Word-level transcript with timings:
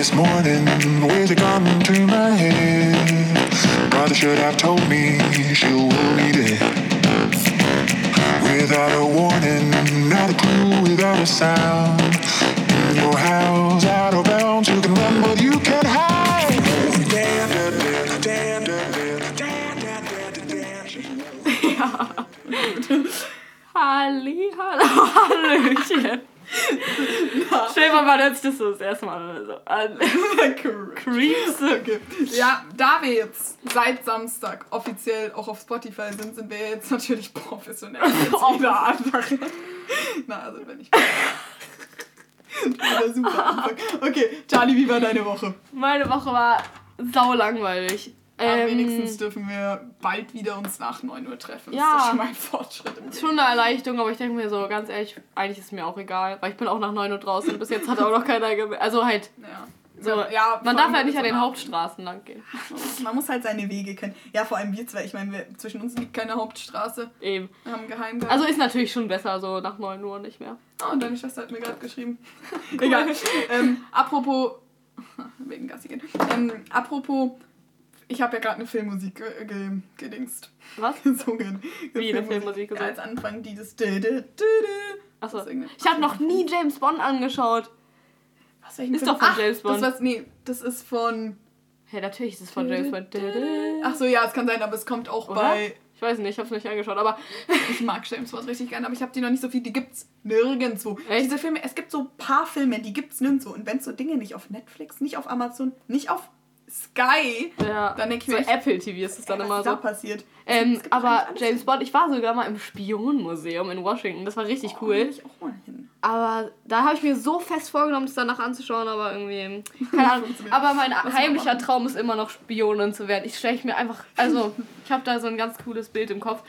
this 0.00 0.14
morning, 0.14 0.64
where's 1.06 1.30
it 1.30 1.36
gone 1.36 1.62
to 1.80 2.06
my 2.06 2.30
head? 2.30 3.90
Brother 3.90 4.14
should 4.14 4.38
have 4.38 4.56
told 4.56 4.80
me 4.88 5.18
she'll 5.52 5.90
be 6.16 6.32
dead. 6.32 6.58
Without 8.42 8.92
a 8.96 9.04
warning, 9.04 9.68
not 10.08 10.30
a 10.30 10.34
clue, 10.40 10.80
without 10.88 11.18
a 11.18 11.26
sound. 11.26 12.00
In 12.88 12.96
your 12.96 13.14
house, 13.14 13.84
out 13.84 14.14
of 14.14 14.24
bounds, 14.24 14.70
you 14.70 14.80
can 14.80 14.94
run, 14.94 15.20
but 15.20 15.38
you 15.38 15.60
can't 15.60 15.86
hide. 15.86 16.48
Damn, 17.10 17.50
damn, 18.22 18.22
damn, 18.22 18.64
damn, 25.92 26.29
Stell 27.80 27.92
dir 27.92 28.02
mal, 28.02 28.22
hört 28.22 28.36
sich 28.36 28.42
das 28.42 28.58
so 28.58 28.72
das 28.72 28.80
erste 28.82 29.06
Mal 29.06 29.46
so 29.46 29.54
an. 29.64 29.98
Creeps. 30.94 31.62
Okay. 31.62 31.98
Ja, 32.26 32.62
da 32.76 32.98
wir 33.00 33.14
jetzt 33.14 33.56
seit 33.72 34.04
Samstag 34.04 34.66
offiziell 34.68 35.32
auch 35.32 35.48
auf 35.48 35.60
Spotify 35.60 36.12
sind, 36.12 36.34
sind 36.34 36.50
wir 36.50 36.58
jetzt 36.58 36.90
natürlich 36.90 37.32
professionell. 37.32 38.02
Jetzt 38.06 38.32
wieder 38.32 38.86
einfach. 38.86 39.24
Na, 40.26 40.42
also 40.42 40.66
wenn 40.66 40.80
ich. 40.80 40.90
Wieder 42.64 43.14
super 43.14 43.46
Anfang. 43.46 43.76
Okay, 44.02 44.42
Charlie, 44.46 44.76
wie 44.76 44.86
war 44.86 45.00
deine 45.00 45.24
Woche? 45.24 45.54
Meine 45.72 46.06
Woche 46.10 46.26
war 46.26 46.62
sau 47.14 47.32
langweilig. 47.32 48.14
Ähm, 48.40 48.68
wenigstens 48.68 49.16
dürfen 49.16 49.48
wir 49.48 49.90
bald 50.00 50.32
wieder 50.34 50.56
uns 50.58 50.78
nach 50.78 51.02
9 51.02 51.26
Uhr 51.28 51.38
treffen. 51.38 51.72
Ja. 51.72 51.92
Das 51.94 52.02
ist 52.02 52.08
schon 52.08 52.16
mal 52.18 52.26
ein 52.28 52.34
Fortschritt. 52.34 52.92
Im 52.98 53.12
Schon 53.12 53.38
eine 53.38 53.48
Erleichterung, 53.48 54.00
aber 54.00 54.10
ich 54.10 54.18
denke 54.18 54.34
mir 54.34 54.48
so, 54.48 54.66
ganz 54.68 54.88
ehrlich, 54.88 55.16
eigentlich 55.34 55.58
ist 55.58 55.72
mir 55.72 55.86
auch 55.86 55.98
egal, 55.98 56.38
weil 56.40 56.50
ich 56.52 56.56
bin 56.56 56.66
auch 56.68 56.78
nach 56.78 56.92
9 56.92 57.10
Uhr 57.12 57.18
draußen 57.18 57.50
und 57.52 57.58
bis 57.58 57.70
jetzt 57.70 57.88
hat 57.88 57.98
auch 58.00 58.10
noch 58.10 58.24
keiner 58.24 58.54
gemerkt. 58.56 58.82
Also 58.82 59.04
halt, 59.04 59.30
Ja. 59.40 59.66
so, 60.00 60.10
Ja, 60.32 60.60
man 60.64 60.76
darf 60.76 60.92
halt 60.92 61.06
nicht 61.06 61.18
an 61.18 61.24
den 61.24 61.38
Hauptstraßen 61.40 62.02
lang 62.04 62.24
gehen. 62.24 62.42
Man 63.02 63.14
muss 63.14 63.28
halt 63.28 63.42
seine 63.42 63.68
Wege 63.68 63.94
kennen. 63.94 64.14
Ja, 64.32 64.44
vor 64.44 64.58
allem 64.58 64.76
wir 64.76 64.86
zwei. 64.86 65.04
Ich 65.04 65.12
meine, 65.14 65.46
zwischen 65.56 65.80
uns 65.80 65.96
liegt 65.96 66.12
keine 66.14 66.34
Hauptstraße. 66.34 67.10
Eben. 67.20 67.48
Wir 67.64 67.72
haben 67.72 67.88
geheim 67.88 68.20
Also 68.28 68.44
ist 68.44 68.58
natürlich 68.58 68.92
schon 68.92 69.08
besser, 69.08 69.40
so 69.40 69.60
nach 69.60 69.78
9 69.78 70.02
Uhr 70.04 70.18
nicht 70.18 70.40
mehr. 70.40 70.56
Oh, 70.82 70.92
und 70.92 71.02
deine 71.02 71.16
Schwester 71.16 71.42
hat 71.42 71.50
mir 71.50 71.60
gerade 71.60 71.78
geschrieben. 71.78 72.18
Egal. 72.80 73.06
Ähm, 73.50 73.84
apropos. 73.92 74.52
Wegen 75.38 75.66
Gassi 75.68 75.88
gehen. 75.88 76.02
Ähm, 76.32 76.52
apropos. 76.70 77.32
Ich 78.10 78.20
habe 78.20 78.34
ja 78.34 78.40
gerade 78.40 78.56
eine 78.56 78.66
Filmmusik 78.66 79.14
ge 79.14 79.44
ge 79.46 79.70
gedingst. 79.96 80.50
Was? 80.76 81.00
Gesungen. 81.04 81.62
Wie 81.94 82.12
eine 82.12 82.26
Filmmusik 82.26 82.70
Ja, 82.70 82.76
gesungen? 82.76 82.90
als 82.90 82.98
Anfang 82.98 83.42
dieses. 83.42 83.76
Achso. 85.20 85.46
Ich 85.46 85.86
habe 85.86 86.00
noch 86.00 86.18
nie 86.18 86.44
James 86.48 86.78
Bond 86.80 86.98
angeschaut. 86.98 87.70
Was, 88.62 88.78
welchen 88.78 88.94
Ist 88.94 89.04
Film? 89.04 89.12
doch 89.14 89.20
von 89.20 89.28
Ach, 89.32 89.38
James 89.38 89.60
Bond. 89.60 89.82
Das, 89.82 89.94
was, 89.94 90.00
nee, 90.00 90.24
das 90.44 90.60
ist 90.62 90.82
von. 90.86 91.36
Hey, 91.86 92.00
natürlich 92.00 92.34
ist 92.34 92.40
es 92.42 92.50
von 92.50 92.68
James 92.68 92.90
Bond. 92.90 93.08
Ach 93.84 93.94
so, 93.94 94.04
ja, 94.06 94.24
es 94.26 94.32
kann 94.32 94.46
sein, 94.46 94.60
aber 94.62 94.74
es 94.74 94.86
kommt 94.86 95.08
auch 95.08 95.28
Oder? 95.28 95.40
bei. 95.40 95.74
Ich 95.94 96.02
weiß 96.02 96.18
nicht, 96.18 96.30
ich 96.30 96.38
hab's 96.38 96.50
nicht 96.50 96.66
angeschaut, 96.66 96.96
aber 96.96 97.18
Ich 97.70 97.80
mag 97.82 98.10
James 98.10 98.30
Bond 98.32 98.48
richtig 98.48 98.70
gerne, 98.70 98.86
aber 98.86 98.94
ich 98.94 99.02
habe 99.02 99.12
die 99.12 99.20
noch 99.20 99.30
nicht 99.30 99.42
so 99.42 99.50
viel. 99.50 99.60
Die 99.60 99.72
gibt's 99.72 100.08
nirgendwo. 100.22 100.98
Echt? 101.08 101.26
Diese 101.26 101.38
Filme, 101.38 101.62
es 101.62 101.74
gibt 101.74 101.90
so 101.90 102.00
ein 102.00 102.08
paar 102.16 102.46
Filme, 102.46 102.80
die 102.80 102.92
gibt's 102.92 103.20
nirgendwo. 103.20 103.50
Und 103.50 103.66
wenn 103.66 103.78
so 103.80 103.92
Dinge 103.92 104.16
nicht 104.16 104.34
auf 104.34 104.50
Netflix, 104.50 105.00
nicht 105.00 105.16
auf 105.16 105.28
Amazon, 105.30 105.72
nicht 105.88 106.10
auf 106.10 106.28
Sky, 106.70 107.52
ja, 107.66 107.94
Dann 107.94 108.10
denk 108.10 108.22
ich 108.22 108.28
so 108.32 108.38
mir 108.38 108.46
Apple 108.48 108.78
TV 108.78 109.04
ist 109.04 109.18
es 109.18 109.24
dann 109.24 109.40
was 109.40 109.46
immer 109.46 109.62
da 109.62 109.70
so. 109.72 109.76
passiert? 109.78 110.24
Ähm, 110.46 110.80
aber 110.90 111.28
James. 111.36 111.64
Bond, 111.64 111.82
ich 111.82 111.92
war 111.92 112.08
sogar 112.12 112.32
mal 112.34 112.44
im 112.44 112.58
Spionenmuseum 112.58 113.70
in 113.70 113.82
Washington. 113.84 114.24
Das 114.24 114.36
war 114.36 114.46
richtig 114.46 114.76
Oh, 114.80 114.86
will 114.86 115.02
cool. 115.04 115.10
ich 115.10 115.24
auch 115.24 115.40
mal 115.40 115.52
hin. 115.64 115.88
Aber 116.00 116.50
da 116.64 116.84
habe 116.84 116.94
ich 116.94 117.02
mir 117.02 117.14
so 117.16 117.38
fest 117.40 117.70
vorgenommen, 117.70 118.06
das 118.06 118.14
danach 118.14 118.38
anzuschauen, 118.38 118.88
aber 118.88 119.12
irgendwie. 119.12 119.62
Keine 119.90 120.12
Ahnung. 120.12 120.34
Aber 120.50 120.74
mein 120.74 120.92
Was 121.04 121.12
heimlicher? 121.14 121.58
Traum 121.58 121.86
ist 121.86 121.96
immer 121.96 122.16
noch 122.16 122.30
Spionin 122.30 122.94
zu 122.94 123.06
werden. 123.08 123.24
Ich 123.26 123.36
stelle 123.38 123.58
mir 123.64 123.76
einfach. 123.76 124.04
Also, 124.16 124.52
ich 124.84 124.90
habe 124.90 125.02
da 125.04 125.18
so 125.20 125.26
ein 125.26 125.36
ganz 125.36 125.58
cooles 125.58 125.88
Bild 125.88 126.10
im 126.10 126.20
Kopf. 126.20 126.42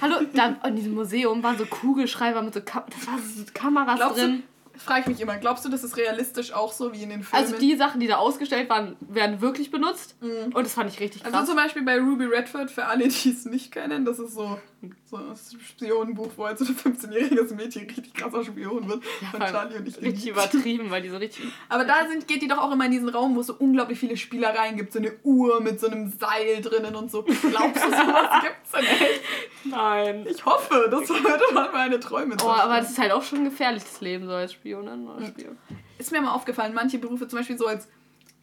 Hallo, 0.00 0.16
da 0.34 0.56
in 0.66 0.76
diesem 0.76 0.94
Museum 0.94 1.42
waren 1.42 1.56
so 1.58 1.66
Kugelschreiber 1.66 2.42
mit 2.42 2.54
so, 2.54 2.60
Kam 2.62 2.84
das 2.90 3.06
war 3.06 3.18
so 3.18 3.42
Kameras 3.52 3.96
Glaubst 3.96 4.18
drin. 4.20 4.42
Frage 4.76 5.00
ich 5.02 5.06
mich 5.06 5.20
immer, 5.20 5.36
glaubst 5.36 5.64
du, 5.64 5.68
das 5.68 5.84
ist 5.84 5.96
realistisch 5.96 6.52
auch 6.52 6.72
so 6.72 6.92
wie 6.92 7.02
in 7.02 7.10
den 7.10 7.22
Filmen? 7.22 7.44
Also 7.44 7.58
die 7.58 7.76
Sachen, 7.76 8.00
die 8.00 8.06
da 8.06 8.16
ausgestellt 8.16 8.68
waren, 8.68 8.96
werden 9.00 9.40
wirklich 9.40 9.70
benutzt. 9.70 10.16
Und 10.20 10.56
das 10.56 10.74
fand 10.74 10.90
ich 10.90 11.00
richtig 11.00 11.22
krass. 11.22 11.32
Also 11.32 11.48
zum 11.48 11.56
Beispiel 11.56 11.82
bei 11.82 11.98
Ruby 11.98 12.24
Redford, 12.24 12.70
für 12.70 12.86
alle, 12.86 13.08
die 13.08 13.30
es 13.30 13.44
nicht 13.44 13.72
kennen, 13.72 14.04
das 14.04 14.18
ist 14.18 14.34
so, 14.34 14.58
so 15.04 15.16
ein 15.16 15.34
Spionenbuch, 15.64 16.30
wo 16.36 16.46
halt 16.46 16.58
so 16.58 16.64
ein 16.64 16.76
15-jähriges 16.76 17.54
Mädchen 17.54 17.86
richtig 17.86 18.14
krasser 18.14 18.44
Spion 18.44 18.88
wird. 18.88 19.02
Ja, 19.20 19.28
von 19.28 19.40
Charlie 19.40 19.76
und 19.76 19.88
ich. 19.88 20.00
richtig 20.00 20.28
übertrieben, 20.28 20.90
weil 20.90 21.02
die 21.02 21.08
so 21.08 21.16
richtig. 21.16 21.44
Aber 21.68 21.84
da 21.84 22.06
sind, 22.08 22.26
geht 22.28 22.42
die 22.42 22.48
doch 22.48 22.58
auch 22.58 22.72
immer 22.72 22.86
in 22.86 22.90
diesen 22.90 23.08
Raum, 23.08 23.36
wo 23.36 23.40
es 23.40 23.46
so 23.46 23.54
unglaublich 23.54 23.98
viele 23.98 24.16
Spielereien 24.16 24.76
gibt. 24.76 24.92
So 24.92 24.98
eine 24.98 25.12
Uhr 25.22 25.60
mit 25.60 25.80
so 25.80 25.86
einem 25.86 26.10
Seil 26.10 26.60
drinnen 26.62 26.94
und 26.94 27.10
so. 27.10 27.22
Glaubst 27.22 27.84
du, 27.84 27.90
sowas 27.90 28.42
gibt's 28.42 28.70
denn 28.72 28.84
echt? 28.84 29.22
Nein. 29.64 30.26
Ich 30.28 30.44
hoffe, 30.44 30.88
das 30.90 31.08
würde 31.08 31.54
mal 31.54 31.70
meine 31.72 32.00
Träume 32.00 32.36
Oh, 32.42 32.48
aber 32.48 32.78
das 32.78 32.90
ist 32.90 32.98
halt 32.98 33.12
auch 33.12 33.22
schon 33.22 33.38
ein 33.40 33.44
gefährliches 33.44 34.00
Leben, 34.00 34.26
so 34.26 34.32
als 34.32 34.52
Spionin 34.64 35.06
oder 35.06 35.26
Spion. 35.26 35.58
Ist 35.98 36.10
mir 36.10 36.22
mal 36.22 36.32
aufgefallen, 36.32 36.72
manche 36.74 36.98
Berufe, 36.98 37.28
zum 37.28 37.38
Beispiel 37.38 37.58
so 37.58 37.66
als 37.66 37.86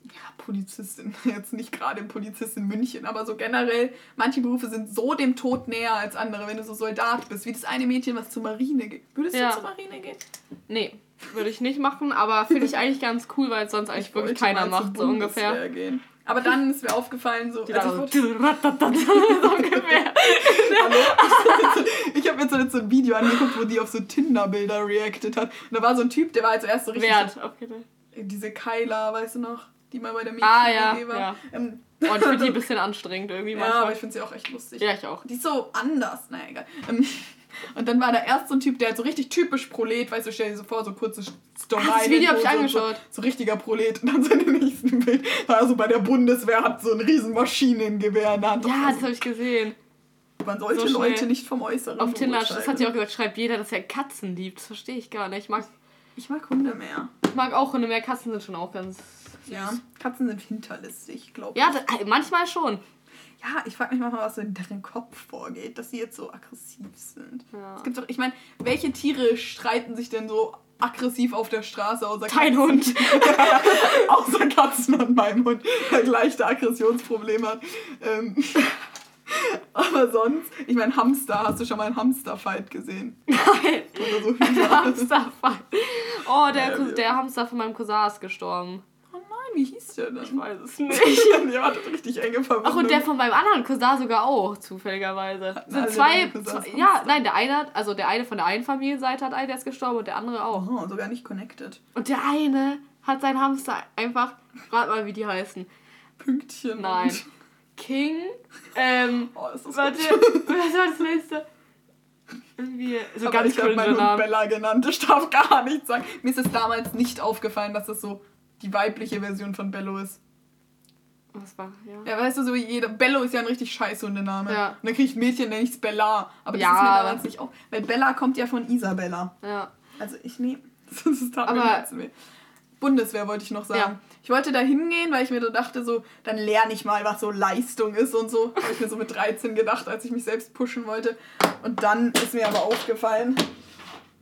ja, 0.03 0.11
Polizistin, 0.37 1.15
jetzt 1.25 1.51
nicht 1.53 1.71
gerade 1.71 2.03
Polizist 2.03 2.57
in 2.57 2.67
München, 2.67 3.05
aber 3.05 3.25
so 3.25 3.35
generell, 3.35 3.91
manche 4.17 4.41
Berufe 4.41 4.69
sind 4.69 4.93
so 4.93 5.15
dem 5.15 5.35
Tod 5.35 5.67
näher 5.67 5.95
als 5.95 6.15
andere, 6.15 6.47
wenn 6.47 6.57
du 6.57 6.63
so 6.63 6.73
Soldat 6.75 7.27
bist, 7.29 7.45
wie 7.45 7.51
das 7.53 7.65
eine 7.65 7.87
Mädchen, 7.87 8.15
was 8.15 8.29
zur 8.29 8.43
Marine 8.43 8.87
geht. 8.87 9.03
Würdest 9.15 9.35
Ja. 9.35 9.49
du 9.49 9.53
zur 9.55 9.63
Marine 9.63 9.99
gehen? 9.99 10.17
Nee, 10.67 10.93
würde 11.33 11.49
ich 11.49 11.59
nicht 11.61 11.79
machen, 11.79 12.11
aber 12.11 12.45
finde 12.45 12.65
ich 12.65 12.77
eigentlich 12.77 12.99
ganz 13.01 13.27
cool, 13.37 13.49
weil 13.49 13.65
es 13.65 13.71
sonst 13.71 13.89
eigentlich 13.89 14.13
wirklich 14.13 14.41
wollte 14.41 14.55
keiner 14.55 14.67
macht, 14.67 14.97
so 14.97 15.03
ungefähr. 15.05 15.69
Gehen. 15.69 16.01
Aber 16.31 16.41
dann 16.41 16.71
ist 16.71 16.83
mir 16.83 16.93
aufgefallen, 16.93 17.51
so. 17.51 17.65
Die 17.65 17.73
also 17.73 18.05
ich 18.05 18.13
so, 18.13 18.19
ungefähr. 18.21 18.39
ich 22.13 22.27
habe 22.27 22.37
mir 22.37 22.43
jetzt 22.61 22.71
so 22.71 22.79
ein 22.79 22.89
Video 22.89 23.15
angeguckt, 23.15 23.59
wo 23.59 23.63
die 23.65 23.79
auf 23.79 23.89
so 23.89 23.99
Tinder-Bilder 23.99 24.85
reacted 24.85 25.37
hat. 25.37 25.51
Und 25.69 25.77
da 25.77 25.83
war 25.83 25.95
so 25.95 26.01
ein 26.01 26.09
Typ, 26.09 26.33
der 26.33 26.43
war 26.43 26.59
zuerst 26.59 26.85
so 26.85 26.91
richtig. 26.91 27.11
Wert. 27.11 27.37
Okay. 27.43 27.67
Diese 28.15 28.51
Kyla, 28.51 29.13
weißt 29.13 29.35
du 29.35 29.39
noch? 29.39 29.67
Die 29.91 29.99
mal 29.99 30.13
bei 30.13 30.23
der 30.23 30.33
Mädchen 30.33 30.47
Ah, 30.47 30.69
ja, 30.71 30.97
war. 31.07 31.19
ja. 31.19 31.35
Ähm, 31.51 31.79
Und 31.99 32.07
ich 32.07 32.11
finde 32.23 32.37
die 32.37 32.45
ein 32.45 32.53
bisschen 32.53 32.77
anstrengend 32.77 33.31
irgendwie 33.31 33.51
ja, 33.53 33.59
manchmal. 33.59 33.81
aber 33.83 33.91
ich 33.91 33.97
finde 33.99 34.13
sie 34.13 34.21
auch 34.21 34.33
echt 34.33 34.49
lustig. 34.49 34.81
Ja, 34.81 34.93
ich 34.93 35.05
auch. 35.05 35.25
Die 35.25 35.33
ist 35.33 35.43
so 35.43 35.69
anders. 35.73 36.29
Naja, 36.29 36.45
egal. 36.49 36.65
Ähm, 36.89 37.05
Und 37.75 37.87
dann 37.87 37.99
war 37.99 38.11
da 38.11 38.23
erst 38.23 38.49
so 38.49 38.55
ein 38.55 38.59
Typ, 38.59 38.79
der 38.79 38.89
halt 38.89 38.97
so 38.97 39.03
richtig 39.03 39.29
typisch 39.29 39.67
Prolet, 39.67 40.11
weißt 40.11 40.27
du, 40.27 40.31
stell 40.31 40.51
dir 40.51 40.57
so 40.57 40.63
vor, 40.63 40.83
so 40.83 40.93
kurze 40.93 41.21
Ah, 41.73 41.99
das 41.99 42.09
Video 42.09 42.29
hab 42.31 42.39
ich 42.39 42.47
angeschaut. 42.47 42.95
So, 43.09 43.17
so 43.17 43.21
richtiger 43.21 43.55
Prolet. 43.55 44.01
Und 44.01 44.13
dann 44.13 44.23
so 44.23 44.31
in 44.33 44.39
dem 44.39 44.53
nächsten 44.53 44.99
Bild 44.99 45.25
war 45.47 45.61
er 45.61 45.67
so 45.67 45.75
bei 45.75 45.87
der 45.87 45.99
Bundeswehr, 45.99 46.63
hat 46.63 46.81
so 46.81 46.91
ein 46.93 47.01
riesen 47.01 47.33
Maschinengewehr 47.33 48.35
in 48.35 48.41
der 48.41 48.51
Hand. 48.51 48.65
Ja, 48.65 48.91
das 48.91 49.01
habe 49.01 49.11
ich 49.11 49.19
gesehen. 49.21 49.75
Man 50.45 50.59
sollte 50.59 50.87
so. 50.87 50.97
Leute 50.99 51.25
nicht 51.27 51.47
vom 51.47 51.61
Äußeren 51.61 51.99
Auf 51.99 52.13
Tinder, 52.13 52.39
das 52.39 52.67
hat 52.67 52.77
sie 52.77 52.87
auch 52.87 52.93
gesagt, 52.93 53.11
schreibt 53.11 53.37
jeder, 53.37 53.57
dass 53.57 53.71
er 53.71 53.83
Katzen 53.83 54.35
liebt. 54.35 54.57
Das 54.57 54.67
verstehe 54.67 54.97
ich 54.97 55.09
gar 55.09 55.29
nicht. 55.29 55.43
Ich 55.43 55.49
mag, 55.49 55.65
Ich 56.15 56.29
mag 56.29 56.49
Hunde 56.49 56.73
mehr. 56.73 57.09
ich 57.23 57.35
mag 57.35 57.53
auch 57.53 57.73
Hunde 57.73 57.87
mehr. 57.87 58.01
Katzen 58.01 58.31
sind 58.31 58.43
schon 58.43 58.55
auch 58.55 58.71
ganz. 58.71 58.97
Ja, 59.47 59.73
Katzen 59.99 60.27
sind 60.27 60.41
hinterlistig, 60.41 61.33
glaube 61.33 61.57
ich. 61.57 61.63
Ja, 61.63 61.71
das, 61.71 62.05
manchmal 62.07 62.47
schon. 62.47 62.79
Ja, 63.41 63.63
ich 63.65 63.75
frage 63.75 63.91
mich 63.91 64.01
manchmal, 64.01 64.21
was 64.21 64.35
so 64.35 64.41
in 64.41 64.53
deren 64.53 64.81
Kopf 64.81 65.17
vorgeht, 65.29 65.77
dass 65.77 65.89
sie 65.89 65.97
jetzt 65.99 66.15
so 66.15 66.31
aggressiv 66.31 66.85
sind. 66.93 67.43
Ja. 67.51 67.75
Es 67.75 67.83
gibt 67.83 67.97
doch, 67.97 68.03
ich 68.07 68.17
meine, 68.17 68.33
welche 68.59 68.91
Tiere 68.91 69.35
streiten 69.35 69.95
sich 69.95 70.09
denn 70.09 70.29
so 70.29 70.55
aggressiv 70.79 71.33
auf 71.33 71.49
der 71.49 71.63
Straße 71.63 72.07
außer 72.07 72.27
Dein 72.27 72.57
Hund. 72.57 72.85
außer 74.07 74.47
Katzen 74.47 74.95
und 74.95 75.15
meinem 75.15 75.45
Hund, 75.45 75.63
der 75.91 76.03
leichte 76.03 76.45
Aggressionsprobleme 76.45 77.47
hat. 77.47 77.61
Ähm, 78.01 78.35
aber 79.73 80.11
sonst, 80.11 80.51
ich 80.67 80.75
meine, 80.75 80.95
Hamster, 80.95 81.43
hast 81.43 81.59
du 81.59 81.65
schon 81.65 81.77
mal 81.77 81.87
einen 81.87 81.95
Hamster-Fight 81.95 82.69
gesehen? 82.69 83.21
Nein. 83.27 83.83
Oder 83.95 84.23
so 84.23 84.31
Der 84.33 84.47
Hühner. 84.49 84.69
Hamster. 84.85 85.31
Oh, 86.27 86.47
der, 86.53 86.77
Ja, 86.77 86.91
der 86.91 87.15
Hamster 87.15 87.47
von 87.47 87.57
meinem 87.57 87.73
Cousin 87.73 88.07
ist 88.07 88.21
gestorben. 88.21 88.83
Nein, 89.53 89.55
wie 89.55 89.63
hieß 89.65 89.95
der 89.95 90.11
denn? 90.11 90.23
Ich 90.23 90.37
weiß 90.37 90.59
es 90.61 90.79
nicht. 90.79 91.01
Ihr 91.51 91.63
hattet 91.63 91.85
richtig 91.91 92.21
enge 92.23 92.43
Verbindung. 92.43 92.73
Ach, 92.73 92.75
und 92.77 92.89
der 92.89 93.01
von 93.01 93.17
meinem 93.17 93.33
anderen 93.33 93.63
Cousin 93.63 93.97
sogar 93.99 94.23
auch, 94.25 94.57
zufälligerweise. 94.57 95.55
Hatten 95.55 95.71
Sind 95.71 95.81
alle 95.83 95.91
zwei, 95.91 96.31
zwei 96.43 96.69
ja, 96.77 97.03
nein, 97.05 97.23
der 97.23 97.33
eine, 97.35 97.57
hat- 97.57 97.75
also 97.75 97.93
der 97.93 98.07
eine 98.07 98.25
von 98.25 98.37
der 98.37 98.45
einen 98.45 98.63
Familienseite 98.63 99.25
hat 99.25 99.33
einen, 99.33 99.47
der 99.47 99.57
ist 99.57 99.65
gestorben 99.65 99.97
und 99.99 100.07
der 100.07 100.15
andere 100.15 100.45
auch. 100.45 100.67
Oh, 100.67 100.87
sogar 100.87 101.07
nicht 101.07 101.23
connected. 101.23 101.79
Und 101.93 102.07
der 102.09 102.19
eine 102.29 102.79
hat 103.03 103.21
seinen 103.21 103.39
Hamster 103.41 103.77
einfach, 103.95 104.33
rat 104.71 104.87
mal, 104.89 105.05
wie 105.05 105.13
die 105.13 105.25
heißen. 105.25 105.65
Pünktchen. 106.17 106.81
Nein. 106.81 107.11
King, 107.77 108.17
ähm, 108.75 109.29
oh, 109.35 109.47
ist 109.55 109.65
das 109.65 109.75
warte, 109.75 109.97
was 109.97 110.73
war 110.77 110.87
das 110.89 110.99
nächste? 110.99 111.45
Irgendwie, 112.57 112.99
so 113.17 113.27
Aber 113.27 113.39
ganz 113.39 113.53
ich 113.55 113.61
habe 113.61 113.75
meinen 113.75 113.97
Hund. 113.97 114.17
Bella 114.17 114.45
genannt. 114.45 114.85
Ich 114.87 114.99
darf 114.99 115.29
gar 115.31 115.63
nichts 115.63 115.87
sagen. 115.87 116.05
Mir 116.21 116.29
ist 116.29 116.37
es 116.37 116.51
damals 116.51 116.93
nicht 116.93 117.19
aufgefallen, 117.19 117.73
dass 117.73 117.87
das 117.87 117.99
so 118.01 118.21
die 118.61 118.73
weibliche 118.73 119.19
Version 119.21 119.55
von 119.55 119.71
Bello 119.71 119.97
ist. 119.97 120.19
Was 121.33 121.57
war, 121.57 121.71
ja. 121.87 122.11
Ja, 122.11 122.19
weißt 122.19 122.39
du, 122.39 122.43
so 122.43 122.55
jeder. 122.55 122.89
Bello 122.89 123.21
ist 123.23 123.33
ja 123.33 123.39
ein 123.39 123.45
richtig 123.45 123.71
scheiß 123.73 124.03
Hundename. 124.03 124.51
Ja. 124.53 124.69
Und 124.71 124.77
dann 124.83 124.93
kriegt 124.95 125.15
ein 125.15 125.19
Mädchen, 125.19 125.49
nenne 125.49 125.61
ich 125.63 125.69
es 125.71 125.79
Bella. 125.79 126.29
Aber 126.43 126.57
das 126.57 126.61
Ja. 126.61 126.75
ist 126.75 126.81
mir 126.81 127.03
damals 127.03 127.23
nicht 127.23 127.39
auf. 127.39 127.49
Weil 127.69 127.81
Bella 127.83 128.13
kommt 128.13 128.35
ja 128.37 128.47
von 128.47 128.67
Isabella. 128.69 129.35
Ja. 129.41 129.71
Also 129.99 130.17
ich 130.23 130.39
nehme. 130.39 130.59
Das 130.91 131.05
ist 131.05 131.33
tat 131.33 131.49
mir 131.55 131.61
im 131.61 131.67
Herzen 131.67 131.99
weh. 131.99 132.09
Bundeswehr 132.81 133.25
wollte 133.27 133.45
ich 133.45 133.51
noch 133.51 133.63
sagen. 133.63 133.79
Ja. 133.79 133.99
Ich 134.23 134.29
wollte 134.29 134.51
da 134.51 134.59
hingehen, 134.59 135.09
weil 135.11 135.23
ich 135.23 135.29
mir 135.31 135.39
so 135.39 135.49
dachte, 135.49 135.85
so, 135.85 136.03
dann 136.23 136.37
lerne 136.37 136.73
ich 136.73 136.83
mal, 136.83 137.05
was 137.05 137.21
so 137.21 137.31
Leistung 137.31 137.93
ist 137.95 138.13
und 138.13 138.29
so. 138.29 138.53
Habe 138.55 138.73
ich 138.73 138.79
mir 138.81 138.89
so 138.89 138.97
mit 138.97 139.13
13 139.15 139.55
gedacht, 139.55 139.87
als 139.87 140.03
ich 140.03 140.11
mich 140.11 140.23
selbst 140.25 140.53
pushen 140.53 140.85
wollte. 140.87 141.15
Und 141.63 141.81
dann 141.83 142.11
ist 142.11 142.33
mir 142.33 142.45
aber 142.47 142.63
aufgefallen, 142.63 143.35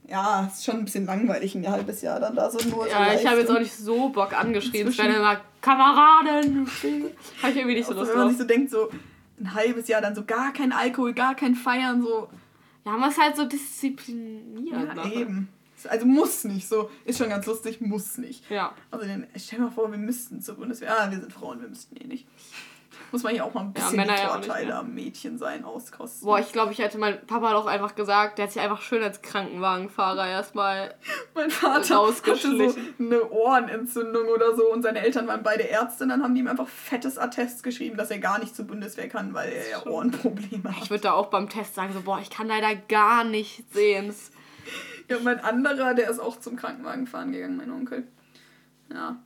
ja, 0.10 0.46
ist 0.52 0.66
schon 0.66 0.78
ein 0.78 0.86
bisschen 0.86 1.06
langweilig, 1.06 1.56
ein 1.56 1.70
halbes 1.70 2.02
Jahr 2.02 2.20
dann 2.20 2.36
da 2.36 2.50
so 2.50 2.58
nur 2.70 2.86
so 2.86 2.90
Ja, 2.90 3.14
ich 3.14 3.26
habe 3.26 3.40
jetzt 3.40 3.50
auch 3.52 3.60
nicht 3.60 3.76
so 3.76 4.10
Bock 4.10 4.34
angeschrien. 4.34 4.88
Es 4.88 4.94
Inzwischen- 4.98 5.10
werden 5.10 5.16
immer 5.22 5.42
Kameraden. 5.62 6.68
Habe 7.42 7.52
ich 7.52 7.58
irgendwie 7.58 7.76
nicht 7.76 7.86
so 7.88 7.92
Also, 7.92 8.00
Lust 8.02 8.12
wenn 8.12 8.18
man 8.18 8.28
drauf. 8.28 8.32
sich 8.32 8.38
so 8.42 8.48
denkt, 8.48 8.72
so 8.72 8.90
ein 9.40 9.54
halbes 9.54 9.88
Jahr 9.88 10.02
dann 10.02 10.16
so 10.16 10.24
gar 10.26 10.52
kein 10.54 10.72
Alkohol, 10.74 11.14
gar 11.14 11.36
kein 11.36 11.56
Feiern, 11.56 12.02
so, 12.02 12.28
Ja, 12.86 12.92
man 12.94 13.10
ist 13.10 13.20
halt 13.22 13.36
so 13.36 13.46
diszipliniert. 13.46 14.68
ja, 14.88 14.94
ne? 15.06 15.14
eben. 15.14 15.50
Also 15.88 16.06
muss 16.06 16.44
nicht 16.44 16.68
so. 16.68 16.90
Ist 17.06 17.18
schon 17.20 17.30
ganz 17.30 17.46
lustig, 17.46 17.80
muss 17.80 18.18
nicht. 18.18 18.50
Ja. 18.50 18.74
Also 18.92 19.06
dann, 19.06 19.28
stell 19.38 19.60
dir 19.60 19.66
mal 19.66 19.72
vor, 19.72 19.90
wir 19.92 19.98
müssten 19.98 20.42
zur 20.42 20.56
Bundeswehr. 20.56 20.94
Ah, 20.94 21.10
wir 21.10 21.20
sind 21.20 21.32
Frauen, 21.32 21.62
wir 21.62 21.70
müssten 21.70 21.96
eh 21.96 22.06
nicht. 22.06 22.28
Muss 23.12 23.24
man 23.24 23.34
hier 23.34 23.46
auch 23.46 23.54
mal 23.54 23.62
ein 23.62 23.74
Ja, 23.76 23.84
bisschen 23.84 23.96
Männer 23.98 24.16
die 24.16 24.22
ja 24.22 24.32
auch 24.32 24.38
nicht, 24.38 24.46
Vorteile 24.48 24.70
ja. 24.70 24.80
am 24.80 24.94
Mädchen 24.94 25.38
sein 25.38 25.64
auskosten. 25.64 26.26
Boah, 26.26 26.40
ich 26.40 26.52
glaube, 26.52 26.72
ich 26.72 26.80
hätte 26.80 26.98
mein 26.98 27.26
Papa 27.26 27.54
doch 27.54 27.66
einfach 27.66 27.96
gesagt, 27.96 28.38
der 28.38 28.46
hat 28.46 28.52
sich 28.52 28.62
einfach 28.62 28.82
schön 28.82 29.04
als 29.04 29.22
Krankenwagenfahrer 29.22 30.28
erstmal. 30.28 30.96
mein 31.36 31.50
Vater 31.50 32.02
hatte 32.04 32.38
so 32.38 32.76
eine 33.00 33.30
Ohrenentzündung 33.30 34.28
oder 34.28 34.56
so 34.56 34.72
und 34.72 34.82
seine 34.84 35.00
Eltern 35.00 35.28
waren 35.28 35.44
beide 35.44 35.64
Ärzte 35.64 36.04
und 36.04 36.10
dann 36.10 36.24
haben 36.24 36.34
die 36.36 36.42
ihm 36.42 36.48
einfach 36.48 36.68
fettes 36.68 37.18
Attest 37.18 37.64
geschrieben, 37.64 37.98
dass 37.98 38.12
er 38.12 38.20
gar 38.20 38.40
nicht 38.40 38.56
zur 38.56 38.66
Bundeswehr 38.66 39.08
kann, 39.10 39.34
weil 39.34 39.52
er 39.52 39.70
ja 39.70 39.86
Ohrenprobleme 39.86 40.70
Ich 40.72 40.82
hat. 40.82 40.90
würde 40.90 41.04
da 41.04 41.14
auch 41.14 41.28
beim 41.28 41.50
Test 41.50 41.76
sagen, 41.76 41.94
so, 41.94 42.02
boah, 42.02 42.20
ich 42.22 42.30
kann 42.30 42.48
leider 42.48 42.76
gar 42.76 43.24
nicht 43.24 43.72
sehen. 43.74 44.14
Ja, 45.08 45.18
mein 45.24 45.40
anderer, 45.40 45.94
der 45.96 46.10
ist 46.10 46.20
auch 46.20 46.40
zum 46.40 46.56
Krankenwagen 46.56 47.08
fahren 47.08 47.32
gegangen, 47.32 47.58
mein 47.58 47.72
Onkel. 47.72 48.08
Ja. 48.94 49.18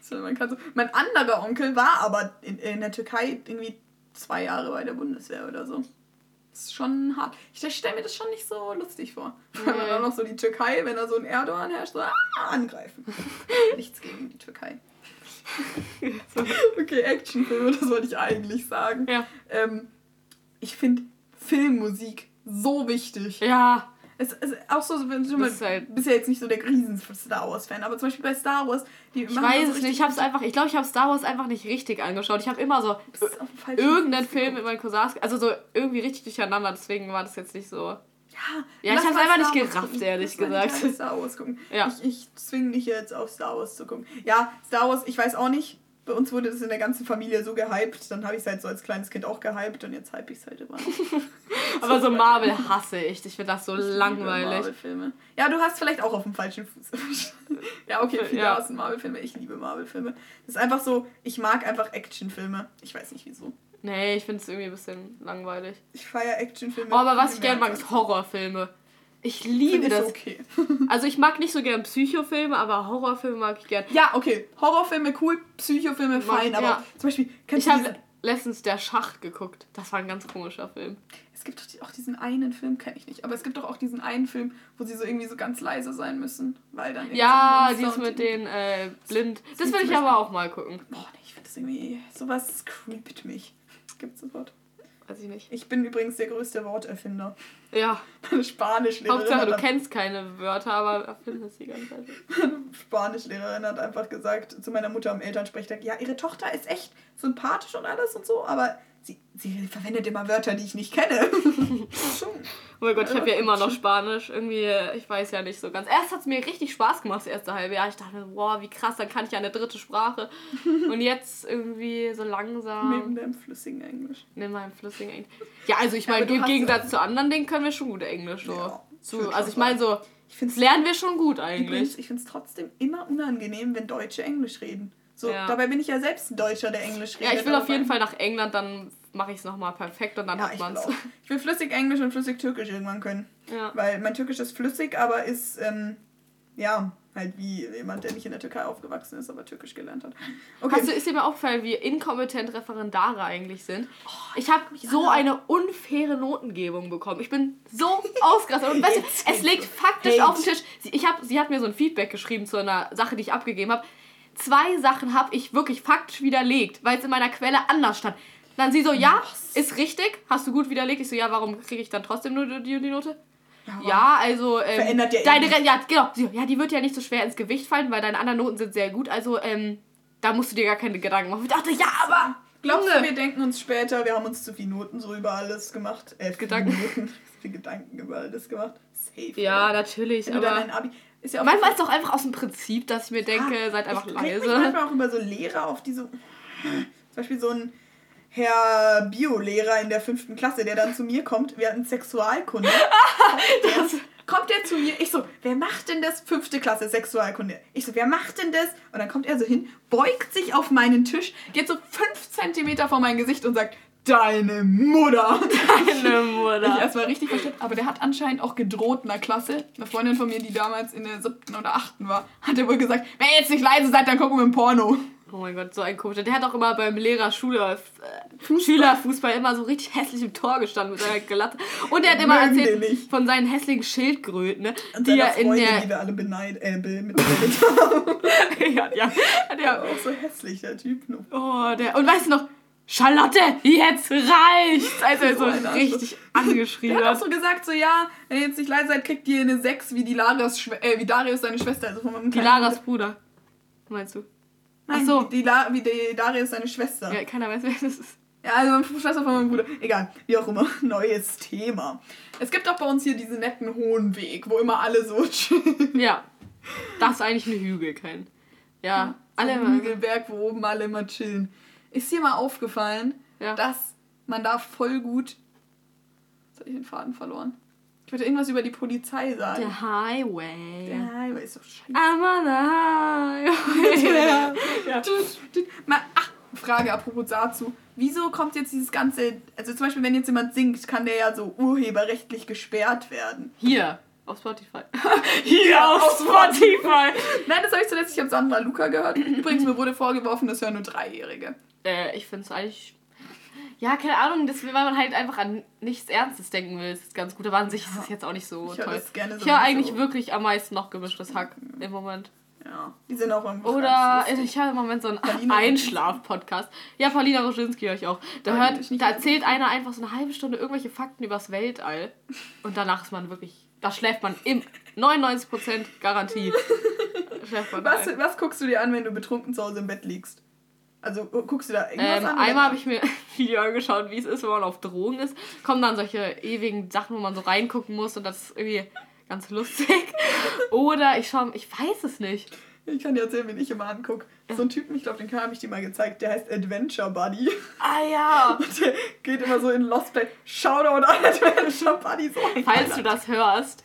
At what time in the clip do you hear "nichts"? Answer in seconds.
13.76-14.00, 175.46-175.58, 305.80-306.08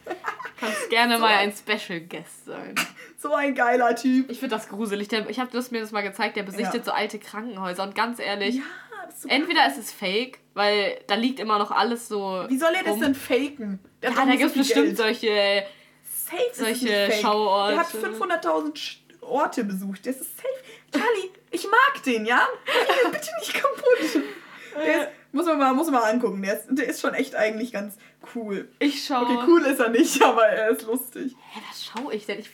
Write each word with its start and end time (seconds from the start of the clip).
kannst 0.60 0.88
gerne 0.92 1.16
So 1.16 1.22
mal 1.22 1.34
ein 1.34 1.52
Special 1.52 2.02
Guest 2.02 2.46
sein. 2.46 2.76
So 3.22 3.34
ein 3.34 3.54
geiler 3.56 3.96
Typ. 3.96 4.30
Ich 4.30 4.40
finde 4.40 4.56
das 4.56 4.68
gruselig. 4.70 5.08
Der, 5.10 5.30
ich 5.30 5.40
habe 5.40 5.50
das 5.52 5.72
mir 5.72 5.80
das 5.82 5.92
mal 5.92 6.02
gezeigt, 6.02 6.36
der 6.36 6.44
besichtet 6.44 6.74
Ja. 6.76 6.84
so 6.84 6.92
alte 6.92 7.20
Krankenhäuser 7.20 7.84
und 7.84 7.94
ganz 7.96 8.20
ehrlich, 8.20 8.56
Ja, 8.56 8.64
ist 9.10 9.30
entweder 9.30 9.68
ist 9.68 9.78
es 9.78 9.92
fake, 9.92 10.40
weil 10.54 10.98
da 11.08 11.16
liegt 11.16 11.40
immer 11.40 11.60
noch 11.60 11.72
alles 11.72 12.08
so. 12.08 12.46
Wie 12.48 12.58
soll 12.58 12.74
er 12.76 12.84
das 12.84 13.00
denn 13.00 13.16
faken? 13.16 13.80
Der 14.02 14.12
Ja, 14.12 14.26
da 14.26 14.32
gibt 14.32 14.44
es 14.52 14.54
bestimmt 14.58 14.86
Geld. 14.86 14.98
solche. 14.98 15.64
Safe 16.04 16.50
solche. 16.54 17.12
Schauorte. 17.22 17.74
Der 17.74 17.80
hat 17.82 17.88
500.000 17.88 18.74
Sch- 18.76 18.98
Orte 19.22 19.64
besucht. 19.66 20.06
Das 20.06 20.16
ist 20.18 20.38
safe. 20.38 20.48
Charlie, 20.92 21.30
ich 21.52 21.66
mag 21.66 22.04
den, 22.04 22.26
ja? 22.26 22.48
Bitte 23.12 23.30
nicht 23.40 23.54
kaputt. 23.54 24.24
Der 24.78 25.02
ist, 25.02 25.08
muss, 25.34 25.46
man 25.46 25.58
mal, 25.58 25.74
muss 25.74 25.92
man 25.92 26.02
mal 26.02 26.10
angucken. 26.12 26.42
Der 26.42 26.54
ist, 26.58 26.66
der 26.70 26.88
ist 26.88 27.02
schon 27.02 27.14
echt 27.14 27.36
eigentlich 27.36 27.72
ganz 27.74 27.96
cool. 28.36 28.70
Ich 28.80 29.06
schaue. 29.06 29.26
Okay, 29.26 29.38
cool 29.48 29.62
ist 29.66 29.80
er 29.80 29.90
nicht, 29.90 30.22
aber 30.24 30.46
er 30.48 30.70
ist 30.70 30.84
lustig. 30.84 31.36
Hä, 31.52 31.60
was 31.70 31.86
schaue 31.86 32.14
ich 32.14 32.26
denn? 32.26 32.40
Ich, 32.40 32.50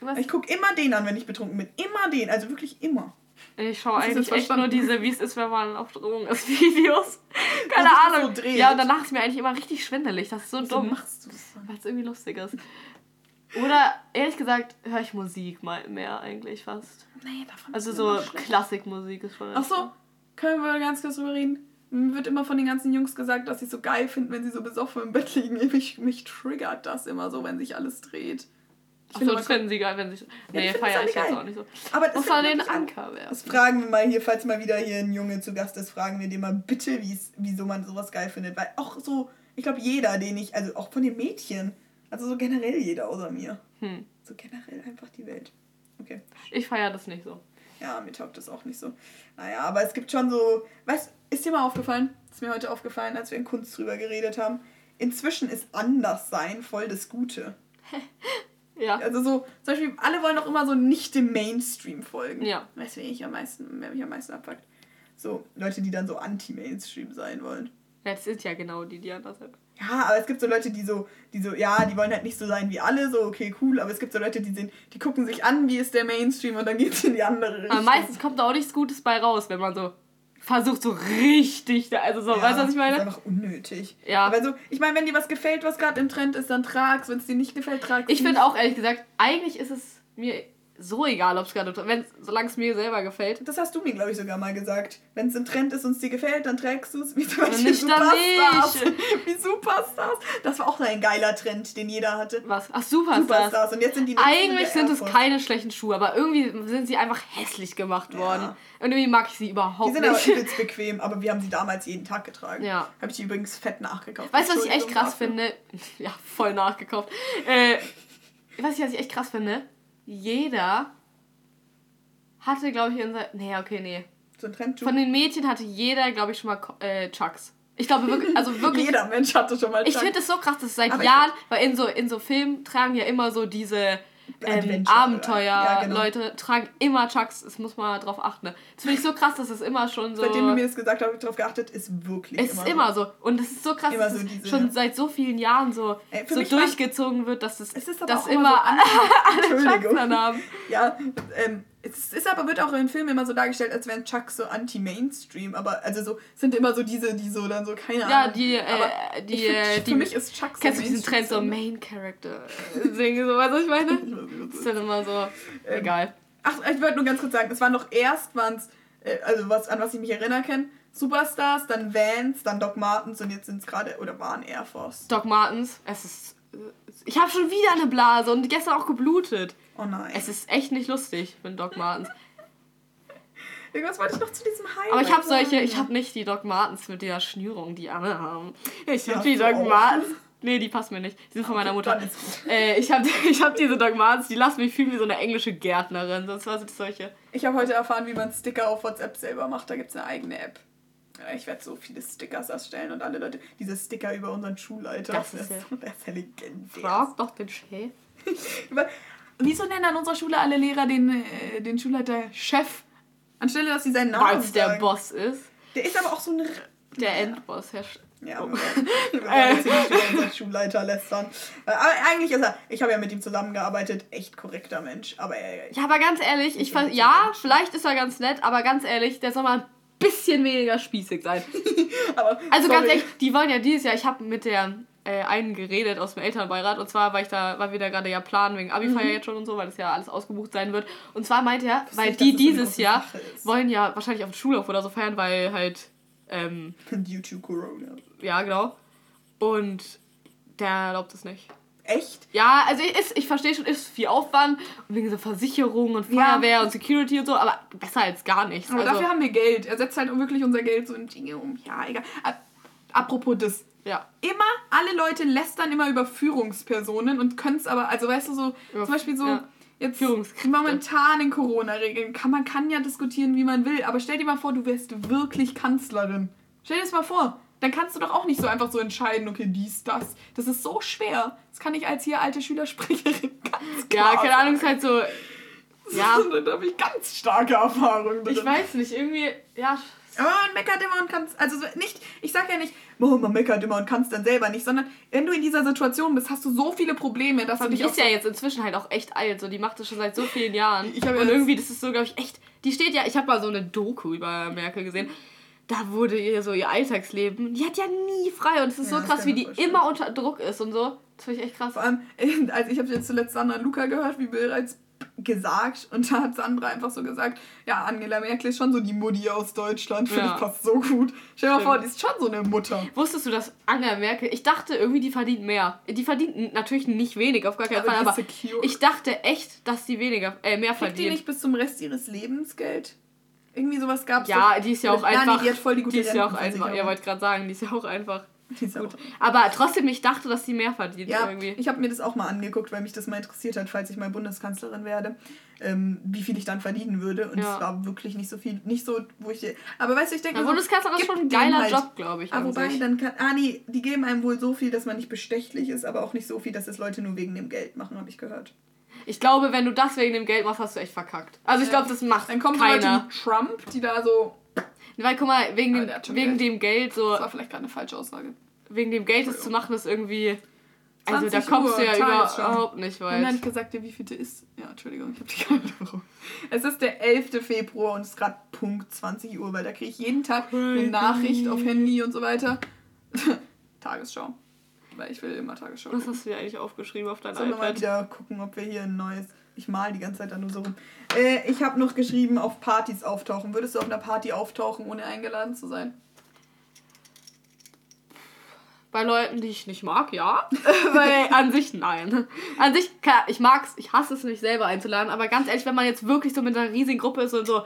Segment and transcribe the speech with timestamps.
[0.00, 1.68] was, Ich gucke immer den an, wenn ich betrunken bin.
[1.76, 3.14] Immer den, also wirklich immer.
[3.56, 7.20] ich schaue eigentlich echt nur diese, wie es ist, wenn man auf Drogen ist, Videos.
[7.68, 8.34] Keine sich das Ahnung.
[8.34, 8.56] so dreht.
[8.56, 10.28] ja, und danach ist mir eigentlich immer richtig schwindelig.
[10.28, 10.90] Das ist so Wieso dumm.
[10.90, 11.68] machst du das dann?
[11.68, 12.56] Weil es irgendwie lustig ist.
[13.56, 17.06] Oder ehrlich gesagt, höre ich Musik mal mehr eigentlich fast.
[17.24, 18.18] Nee, davon Also ist so.
[18.34, 19.48] Klassikmusik ist schon.
[19.54, 19.90] Ach so,
[20.36, 21.66] können wir ganz kurz drüber reden?
[21.90, 24.44] Mir wird immer von den ganzen Jungs gesagt, dass sie es so geil finden, wenn
[24.44, 25.56] sie so besoffen im Bett liegen.
[25.72, 28.46] Mich, mich triggert das immer so, wenn sich alles dreht.
[29.12, 30.24] Ich so, das finden sie geil, wenn sie.
[30.52, 31.66] Nee, feiere alle ich jetzt auch nicht so.
[31.92, 32.68] Aber das Muss man den an.
[32.68, 33.28] Anker werfen.
[33.30, 36.20] Das fragen wir mal hier, falls mal wieder hier ein Junge zu Gast ist, fragen
[36.20, 38.56] wir den mal bitte, wie's, wieso man sowas geil findet.
[38.56, 41.72] Weil auch so, ich glaube, jeder, den ich, also auch von den Mädchen,
[42.10, 43.58] also so generell jeder außer mir.
[43.80, 44.06] Hm.
[44.22, 45.52] So generell einfach die Welt.
[46.00, 46.22] Okay.
[46.52, 47.40] Ich feiere das nicht so.
[47.80, 48.92] Ja, mir taugt das auch nicht so.
[49.36, 52.10] Naja, aber es gibt schon so, weißt ist dir mal aufgefallen?
[52.30, 54.60] Ist mir heute aufgefallen, als wir in Kunst drüber geredet haben.
[54.98, 57.54] Inzwischen ist Anderssein voll das Gute.
[58.80, 58.96] Ja.
[58.98, 62.42] Also so, zum Beispiel, alle wollen doch immer so nicht dem Mainstream folgen.
[62.42, 62.68] Ja.
[62.74, 64.62] Weißt du, wen ich am meisten, wer mich am meisten abfuckt?
[65.16, 67.66] So, Leute, die dann so anti-Mainstream sein wollen.
[68.04, 68.14] ja.
[68.14, 69.54] Das sind ja genau die, die anders sind.
[69.78, 72.38] Ja, aber es gibt so Leute, die so, die so, ja, die wollen halt nicht
[72.38, 74.98] so sein wie alle, so, okay, cool, aber es gibt so Leute, die sind, die
[74.98, 77.70] gucken sich an, wie ist der Mainstream und dann geht es in die andere Richtung.
[77.70, 79.92] Aber meistens kommt da auch nichts Gutes bei raus, wenn man so
[80.40, 81.90] versucht, so richtig.
[81.90, 83.00] da- Also so, Ja, weißt du, was ich Das ist meine?
[83.00, 83.96] einfach unnötig.
[84.06, 84.26] Ja.
[84.26, 87.08] Aber so, ich meine, wenn dir was gefällt, was gerade im Trend ist, dann trag's.
[87.08, 88.06] Wenn es dir nicht gefällt, trag's.
[88.08, 90.42] Ich finde auch ehrlich gesagt, eigentlich ist es mir
[90.82, 93.46] so egal, ob es gerade, wenn solange es mir selber gefällt.
[93.46, 94.98] Das hast du mir, glaube ich, sogar mal gesagt.
[95.14, 97.14] Wenn es im Trend ist und es dir gefällt, dann trägst du es.
[97.16, 98.74] Wie zum Beispiel nicht Superstars.
[98.84, 98.96] nicht.
[99.26, 100.18] Wie Superstars.
[100.42, 102.42] Das war auch so ein geiler Trend, den jeder hatte.
[102.46, 102.68] Was?
[102.72, 103.26] Ach, Superstars.
[103.26, 103.72] Superstars.
[103.74, 107.20] Und jetzt sind die Eigentlich sind es keine schlechten Schuhe, aber irgendwie sind sie einfach
[107.34, 108.56] hässlich gemacht worden.
[108.80, 110.26] Und irgendwie mag ich sie Die überhaupt sind aber nicht.
[110.26, 112.64] übelst bequem, aber wir haben sie damals jeden Tag getragen.
[112.64, 112.88] Ja.
[113.00, 114.32] Habe ich die übrigens fett nachgekauft.
[114.32, 115.52] Weißt du, was ich echt krass finde?
[115.98, 117.10] Ja, voll nachgekauft.
[117.46, 117.76] Äh,
[118.62, 119.62] weißt du, was ich echt krass finde?
[120.10, 120.90] Jeder
[122.40, 123.26] hatte, glaube ich, in seinem.
[123.32, 124.04] Nee, okay, nee.
[124.40, 124.80] So ein Trend.
[124.80, 127.54] Von den Mädchen hatte jeder, glaube ich, schon mal äh, Chucks.
[127.76, 128.86] Ich glaube wirklich, also wirklich.
[128.86, 130.02] Jeder Mensch hatte schon mal Ich Chuck.
[130.02, 132.64] finde es so krass, dass seit Aber ich Jahren, weil in so, in so Filmen
[132.64, 134.00] tragen ja immer so diese
[134.44, 135.96] ähm, Abenteuer, ja, genau.
[135.96, 137.42] Leute tragen immer Chucks.
[137.42, 138.46] Das muss man drauf achten.
[138.46, 138.54] Ne?
[138.76, 140.22] Das finde ich so krass, dass es immer schon so.
[140.22, 142.92] Seitdem du mir das gesagt hast, habe ich darauf geachtet, ist wirklich es ist immer
[142.92, 143.06] so.
[143.20, 145.96] Und es ist so krass, Immer dass so es schon seit so vielen Jahren so,
[146.10, 148.62] Ey, so war- durchgezogen wird, dass es, Es dass immer immer
[149.52, 150.42] so alle Chucks haben.
[150.68, 150.96] Ja,
[151.44, 154.44] ähm, es ist aber, wird auch in Filmen immer so dargestellt, als wären Chucks so
[154.44, 158.34] anti-Mainstream, aber also so sind immer so diese, die so dann so, keine Ja, Ahnung.
[158.34, 160.84] die, aber äh, die, ich find, äh, für die, mich ist Chuck so Kennst du
[160.84, 161.40] diesen Trend, so.
[161.40, 162.42] Main Character
[162.92, 163.98] singen, so, weißt du, was ich meine?
[164.50, 165.10] Das ist dann immer so,
[165.66, 166.14] Ähm, egal.
[166.42, 168.68] Ach, ich wollte nur ganz kurz sagen, es waren doch erst, waren's,
[169.04, 173.20] äh, also was, an was ich mich erinnern kann, Superstars, dann Vans, dann Doc Martens
[173.20, 175.06] und jetzt sind es gerade, oder waren Air Force.
[175.06, 176.36] Doc Martens, es ist.
[176.52, 176.56] äh,
[177.04, 179.54] Ich habe schon wieder eine Blase und gestern auch geblutet.
[179.80, 180.12] Oh nein.
[180.14, 182.08] Es ist echt nicht lustig mit Doc Martens.
[183.72, 186.24] Irgendwas wollte ich noch zu diesem Highlight Aber ich habe solche, ich habe nicht die
[186.24, 188.52] Doc Martens mit der Schnürung, die alle haben.
[188.86, 189.66] Ich Ja, habe die Doc.
[189.66, 190.08] Martens.
[190.42, 191.18] Nee, die passen mir nicht.
[191.30, 192.00] Die sind von meiner Mutter.
[192.48, 195.16] Äh, ich habe ich hab diese Doc Martens, die lassen mich fühlen wie so eine
[195.18, 196.26] englische Gärtnerin.
[196.26, 197.12] Sonst war es solche.
[197.32, 199.70] Ich habe heute erfahren, wie man Sticker auf WhatsApp selber macht.
[199.70, 200.58] Da gibt es eine eigene App.
[201.18, 205.12] Ja, Ich werde so viele Stickers erstellen und alle Leute, diese Sticker über unseren Schulleiter.
[205.12, 206.68] Das ist der der ist ja legendär.
[206.82, 207.90] Frag doch den Chef.
[209.40, 211.24] Wieso nennen an unserer Schule alle Lehrer den,
[211.56, 212.82] äh, den Schulleiter Chef?
[213.38, 214.78] Anstelle, dass sie seinen Namen Weil es der.
[214.78, 215.42] Boss ist.
[215.74, 216.46] Der ist aber auch so ein...
[216.96, 217.84] Der Endboss, Herr.
[217.84, 218.48] Sch Ja, Oh.
[219.12, 221.26] wir wollen jetzt Schulleiter lästern.
[221.66, 225.14] Äh, Aber eigentlich ist er, ich habe ja mit ihm zusammengearbeitet, echt korrekter Mensch.
[225.16, 227.38] Aber er, Ja, aber ganz ehrlich, ich bin ja, Mensch.
[227.38, 229.64] vielleicht ist er ganz nett, aber ganz ehrlich, der soll mal ein
[229.98, 231.42] bisschen weniger spießig sein.
[232.16, 232.80] aber Also sorry.
[232.80, 234.74] ganz ehrlich, die wollen ja dieses Jahr, ich habe mit der
[235.10, 238.08] äh, einen geredet aus dem Elternbeirat und zwar, weil ich da, weil wir da gerade
[238.08, 240.86] ja planen wegen Abifeier jetzt schon und so, weil das ja alles ausgebucht sein wird.
[241.14, 243.04] Und zwar meinte er, wusste weil die das dieses Jahr
[243.44, 245.88] wollen ja wahrscheinlich auf dem Schulhof oder so feiern, weil halt,
[246.28, 247.96] ähm, Due to Corona.
[248.20, 248.76] ja genau.
[249.38, 249.82] Und
[250.58, 251.48] der erlaubt es nicht.
[251.84, 252.28] Echt?
[252.32, 256.08] Ja, also ich, ist, ich verstehe schon, ist viel Aufwand und wegen so Versicherung und
[256.12, 256.34] Ja.
[256.34, 258.70] Feuerwehr und Security und so, aber besser als gar nichts.
[258.70, 259.66] Aber also, dafür haben wir Geld.
[259.66, 261.58] Er setzt halt wirklich unser Geld so in Dinge um.
[261.64, 262.04] Ja, egal.
[262.22, 262.42] Ap-
[263.00, 263.64] Apropos das.
[263.84, 264.06] ja.
[264.20, 268.54] Immer, alle Leute lästern immer über Führungspersonen und können es aber, also weißt du, so,
[268.72, 269.44] Über- zum Beispiel so, ja.
[269.78, 270.00] jetzt
[270.46, 274.36] momentan in Corona-Regeln, kann, man kann ja diskutieren, wie man will, aber stell dir mal
[274.38, 276.28] vor, du wärst wirklich Kanzlerin.
[276.64, 277.40] Stell dir das mal vor.
[277.60, 280.14] Dann kannst du doch auch nicht so einfach so entscheiden, okay, dies, das.
[280.34, 281.36] Das ist so schwer.
[281.50, 285.00] Das kann ich als hier alte Schülersprecherin ganz Ja, klar keine Ahnung, ist halt so.
[285.92, 288.36] Ja, da habe ich ganz starke Erfahrungen drin.
[288.38, 289.76] ich weiß nicht, irgendwie, ja.
[290.20, 293.32] Aber man meckert immer und kann also so nicht, ich sag ja nicht, oh, man
[293.32, 296.30] meckert immer und kann es dann selber nicht, sondern wenn du in dieser Situation bist,
[296.30, 298.74] hast du so viele Probleme, dass du Die dich auch ist ja jetzt inzwischen halt
[298.74, 300.92] auch echt alt, so die macht das schon seit so vielen Jahren.
[300.94, 302.38] Ich ja und irgendwie, das ist so, glaube ich, echt.
[302.64, 305.08] Die steht ja, ich habe mal so eine Doku über Merkel gesehen.
[305.66, 307.54] Da wurde ihr so ihr Alltagsleben.
[307.54, 309.70] Die hat ja nie frei und es ist Ja, so krass, wie die vorstellen.
[309.70, 310.98] immer unter Druck ist und so.
[311.16, 311.74] Das finde ich echt krass.
[311.74, 312.00] vor allem,
[312.52, 314.78] also ich habe jetzt zuletzt Sandra Luca gehört, wie bereits
[315.24, 318.92] gesagt, und da hat Sandra einfach so gesagt, ja, Angela Merkel ist schon so die
[318.92, 320.34] Mutti aus Deutschland, finde Ja.
[320.34, 321.12] ich passt so gut.
[321.36, 322.82] Stell dir mal vor, die ist schon so eine Mutter.
[322.94, 325.80] Wusstest du, dass Angela Merkel, ich dachte irgendwie, die verdient mehr.
[325.88, 328.64] Die verdient natürlich nicht wenig, auf gar keinen Aber Fall, die aber secure.
[328.64, 331.10] ich dachte echt, dass die weniger, äh, mehr Kriegt die verdient.
[331.12, 332.96] nicht bis zum Rest ihres Lebens Geld?
[333.52, 335.42] Irgendwie sowas gab es Ja, die ist ja auch Nein, einfach.
[335.42, 336.72] die hat voll die gute Die ist ja auch einfach.
[336.72, 338.24] Ihr wollt gerade sagen, die ist ja auch einfach.
[338.60, 338.90] Gut.
[339.20, 341.50] Aber trotzdem, ich dachte, dass die mehr verdient Ja, irgendwie.
[341.56, 343.96] ich habe mir das auch mal angeguckt, weil mich das mal interessiert hat, falls ich
[343.96, 345.14] mal Bundeskanzlerin werde,
[345.60, 347.30] ähm, wie viel ich dann verdienen würde.
[347.30, 347.60] Und es Ja.
[347.60, 349.44] war wirklich nicht so viel, nicht so, wo ich.
[349.78, 351.70] Aber weißt du, ich denke, Ja, mir so, Bundeskanzler ist schon ein geiler halt.
[351.72, 352.32] Job, glaube ich.
[352.32, 352.80] Ah, an wobei, sich.
[352.80, 353.12] dann kann.
[353.18, 356.12] Ah, nee, die geben einem wohl so viel, dass man nicht bestechlich ist, aber auch
[356.12, 358.54] nicht so viel, dass es Leute nur wegen dem Geld machen, habe ich gehört.
[359.06, 361.38] Ich glaube, wenn du das wegen dem Geld machst, hast du echt verkackt.
[361.44, 361.78] Also ich Ja.
[361.78, 362.92] glaube, das macht Dann kommen so keiner.
[362.92, 364.34] Leute wie Trump, die da so.
[365.02, 366.40] Weil guck mal, wegen, dem, wegen Geld.
[366.40, 368.34] dem Geld so, Das war vielleicht gerade eine falsche Aussage.
[368.68, 370.38] wegen dem Geld das zu machen, ist irgendwie.
[371.06, 372.42] Also da 20 kommst du Uhr, ja Tagesschau.
[372.52, 373.34] überhaupt nicht weit.
[373.34, 374.44] ich gesagt, ja, wie viel ist.
[374.58, 376.02] Ja, Entschuldigung, ich habe die keine Ahnung.
[376.50, 377.42] Es ist der 11.
[377.44, 380.88] Februar und es ist gerade Punkt 20 Uhr, weil da kriege ich jeden Tag eine.
[380.88, 382.60] Nachricht auf Handy und so weiter.
[383.80, 384.34] Tagesschau.
[384.96, 385.90] Weil ich will immer Tagesschau.
[385.92, 387.76] Was hast du dir eigentlich aufgeschrieben auf dein Sollen wir mal iPad?
[387.78, 389.26] wieder gucken, ob wir hier ein neues.
[389.56, 390.74] Ich mal die ganze Zeit da nur so rum.
[391.16, 393.54] Äh, ich habe noch geschrieben, auf Partys auftauchen.
[393.54, 395.94] Würdest du auf einer Party auftauchen, ohne eingeladen zu sein?
[398.92, 400.48] Bei Leuten, die ich nicht mag, ja.
[400.92, 402.26] Weil an sich nein.
[402.58, 405.76] An sich, klar, ich mag's, ich hasse es, mich selber einzuladen, aber ganz ehrlich, wenn
[405.76, 407.62] man jetzt wirklich so mit einer riesigen Gruppe ist und so,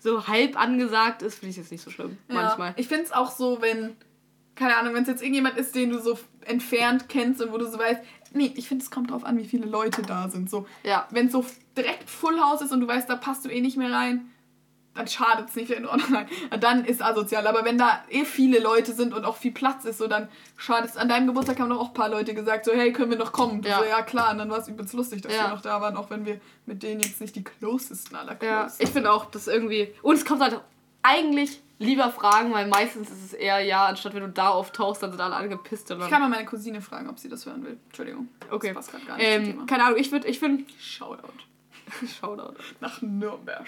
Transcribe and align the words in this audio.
so 0.00 0.26
halb 0.26 0.60
angesagt 0.60 1.22
ist, 1.22 1.38
finde 1.38 1.50
ich 1.50 1.56
es 1.58 1.64
jetzt 1.64 1.72
nicht 1.72 1.82
so 1.82 1.90
schlimm. 1.90 2.18
Manchmal. 2.28 2.70
Ja, 2.70 2.74
ich 2.76 2.88
finde 2.88 3.04
es 3.04 3.12
auch 3.12 3.30
so, 3.30 3.62
wenn, 3.62 3.96
keine 4.56 4.76
Ahnung, 4.76 4.94
wenn 4.94 5.02
es 5.02 5.08
jetzt 5.08 5.22
irgendjemand 5.22 5.56
ist, 5.56 5.74
den 5.76 5.90
du 5.90 6.00
so 6.00 6.18
entfernt 6.44 7.08
kennst 7.08 7.40
und 7.40 7.52
wo 7.52 7.58
du 7.58 7.70
so 7.70 7.78
weißt, 7.78 8.00
nee, 8.34 8.52
ich 8.56 8.68
finde, 8.68 8.84
es 8.84 8.90
kommt 8.90 9.10
drauf 9.10 9.24
an, 9.24 9.38
wie 9.38 9.44
viele 9.46 9.66
Leute 9.66 10.02
da 10.02 10.28
sind. 10.28 10.50
So, 10.50 10.66
Ja. 10.82 11.06
wenn 11.10 11.26
es 11.26 11.32
so 11.32 11.44
direkt 11.76 12.08
Full 12.10 12.38
House 12.40 12.60
ist 12.62 12.72
und 12.72 12.80
du 12.80 12.86
weißt, 12.88 13.08
da 13.08 13.16
passt 13.16 13.44
du 13.44 13.48
eh 13.48 13.60
nicht 13.60 13.76
mehr 13.76 13.90
rein, 13.92 14.30
dann 14.94 15.08
schadet 15.08 15.48
es 15.48 15.56
nicht, 15.56 15.70
wenn 15.70 15.82
du 15.82 15.90
online. 15.92 16.26
Dann 16.60 16.84
ist 16.84 17.02
asozial. 17.02 17.44
Aber 17.48 17.64
wenn 17.64 17.76
da 17.76 18.04
eh 18.10 18.24
viele 18.24 18.60
Leute 18.60 18.92
sind 18.92 19.12
und 19.12 19.24
auch 19.24 19.36
viel 19.36 19.50
Platz 19.50 19.84
ist, 19.84 19.98
so 19.98 20.06
dann 20.06 20.28
schadet 20.56 20.90
es. 20.90 20.96
An 20.96 21.08
deinem 21.08 21.26
Geburtstag 21.26 21.58
haben 21.58 21.70
doch 21.70 21.80
auch 21.80 21.88
ein 21.88 21.94
paar 21.94 22.08
Leute 22.08 22.32
gesagt, 22.32 22.64
so 22.64 22.72
hey, 22.72 22.92
können 22.92 23.10
wir 23.10 23.18
noch 23.18 23.32
kommen? 23.32 23.60
Ja. 23.64 23.78
So, 23.80 23.84
ja 23.86 24.02
klar. 24.02 24.30
Und 24.30 24.38
dann 24.38 24.50
war 24.50 24.58
es 24.58 24.68
übelst 24.68 24.94
lustig, 24.94 25.20
dass 25.22 25.32
Ja. 25.34 25.46
wir 25.46 25.48
noch 25.48 25.62
da 25.62 25.80
waren, 25.80 25.96
auch 25.96 26.10
wenn 26.10 26.24
wir 26.26 26.40
mit 26.66 26.84
denen 26.84 27.00
jetzt 27.00 27.20
nicht 27.20 27.34
die 27.34 27.42
closesten 27.42 28.16
aller 28.16 28.36
Ja, 28.40 28.66
close 28.66 28.76
ich 28.84 28.90
finde 28.90 29.10
auch, 29.10 29.24
dass 29.24 29.48
irgendwie. 29.48 29.92
Und 30.02 30.14
es 30.14 30.24
kommt 30.24 30.42
halt 30.42 30.60
eigentlich 31.02 31.60
lieber 31.78 32.10
fragen, 32.10 32.52
weil 32.52 32.66
meistens 32.68 33.10
ist 33.10 33.24
es 33.24 33.32
eher 33.32 33.60
ja, 33.60 33.86
anstatt 33.86 34.14
wenn 34.14 34.22
du 34.22 34.28
da 34.28 34.48
auftauchst, 34.50 35.02
dann 35.02 35.10
sind 35.10 35.20
alle 35.20 35.34
angepisst. 35.36 35.90
Und 35.90 36.00
Ich 36.02 36.08
kann 36.10 36.20
mal 36.22 36.28
meine 36.28 36.44
Cousine 36.46 36.80
fragen, 36.80 37.08
ob 37.08 37.18
sie 37.18 37.28
das 37.28 37.44
hören 37.46 37.64
will. 37.64 37.78
Entschuldigung. 37.86 38.28
Okay. 38.50 38.72
Das 38.74 38.86
passt 38.88 39.06
gar 39.06 39.16
nicht 39.16 39.26
ähm, 39.26 39.44
Thema. 39.44 39.66
keine 39.66 39.84
Ahnung, 39.84 39.98
ich 39.98 40.10
würde, 40.12 40.28
ich 40.28 40.38
finde. 40.38 40.64
Shoutout. 40.80 41.28
Shoutout. 42.20 42.54
Nach 42.80 43.00
Nürnberg. 43.02 43.66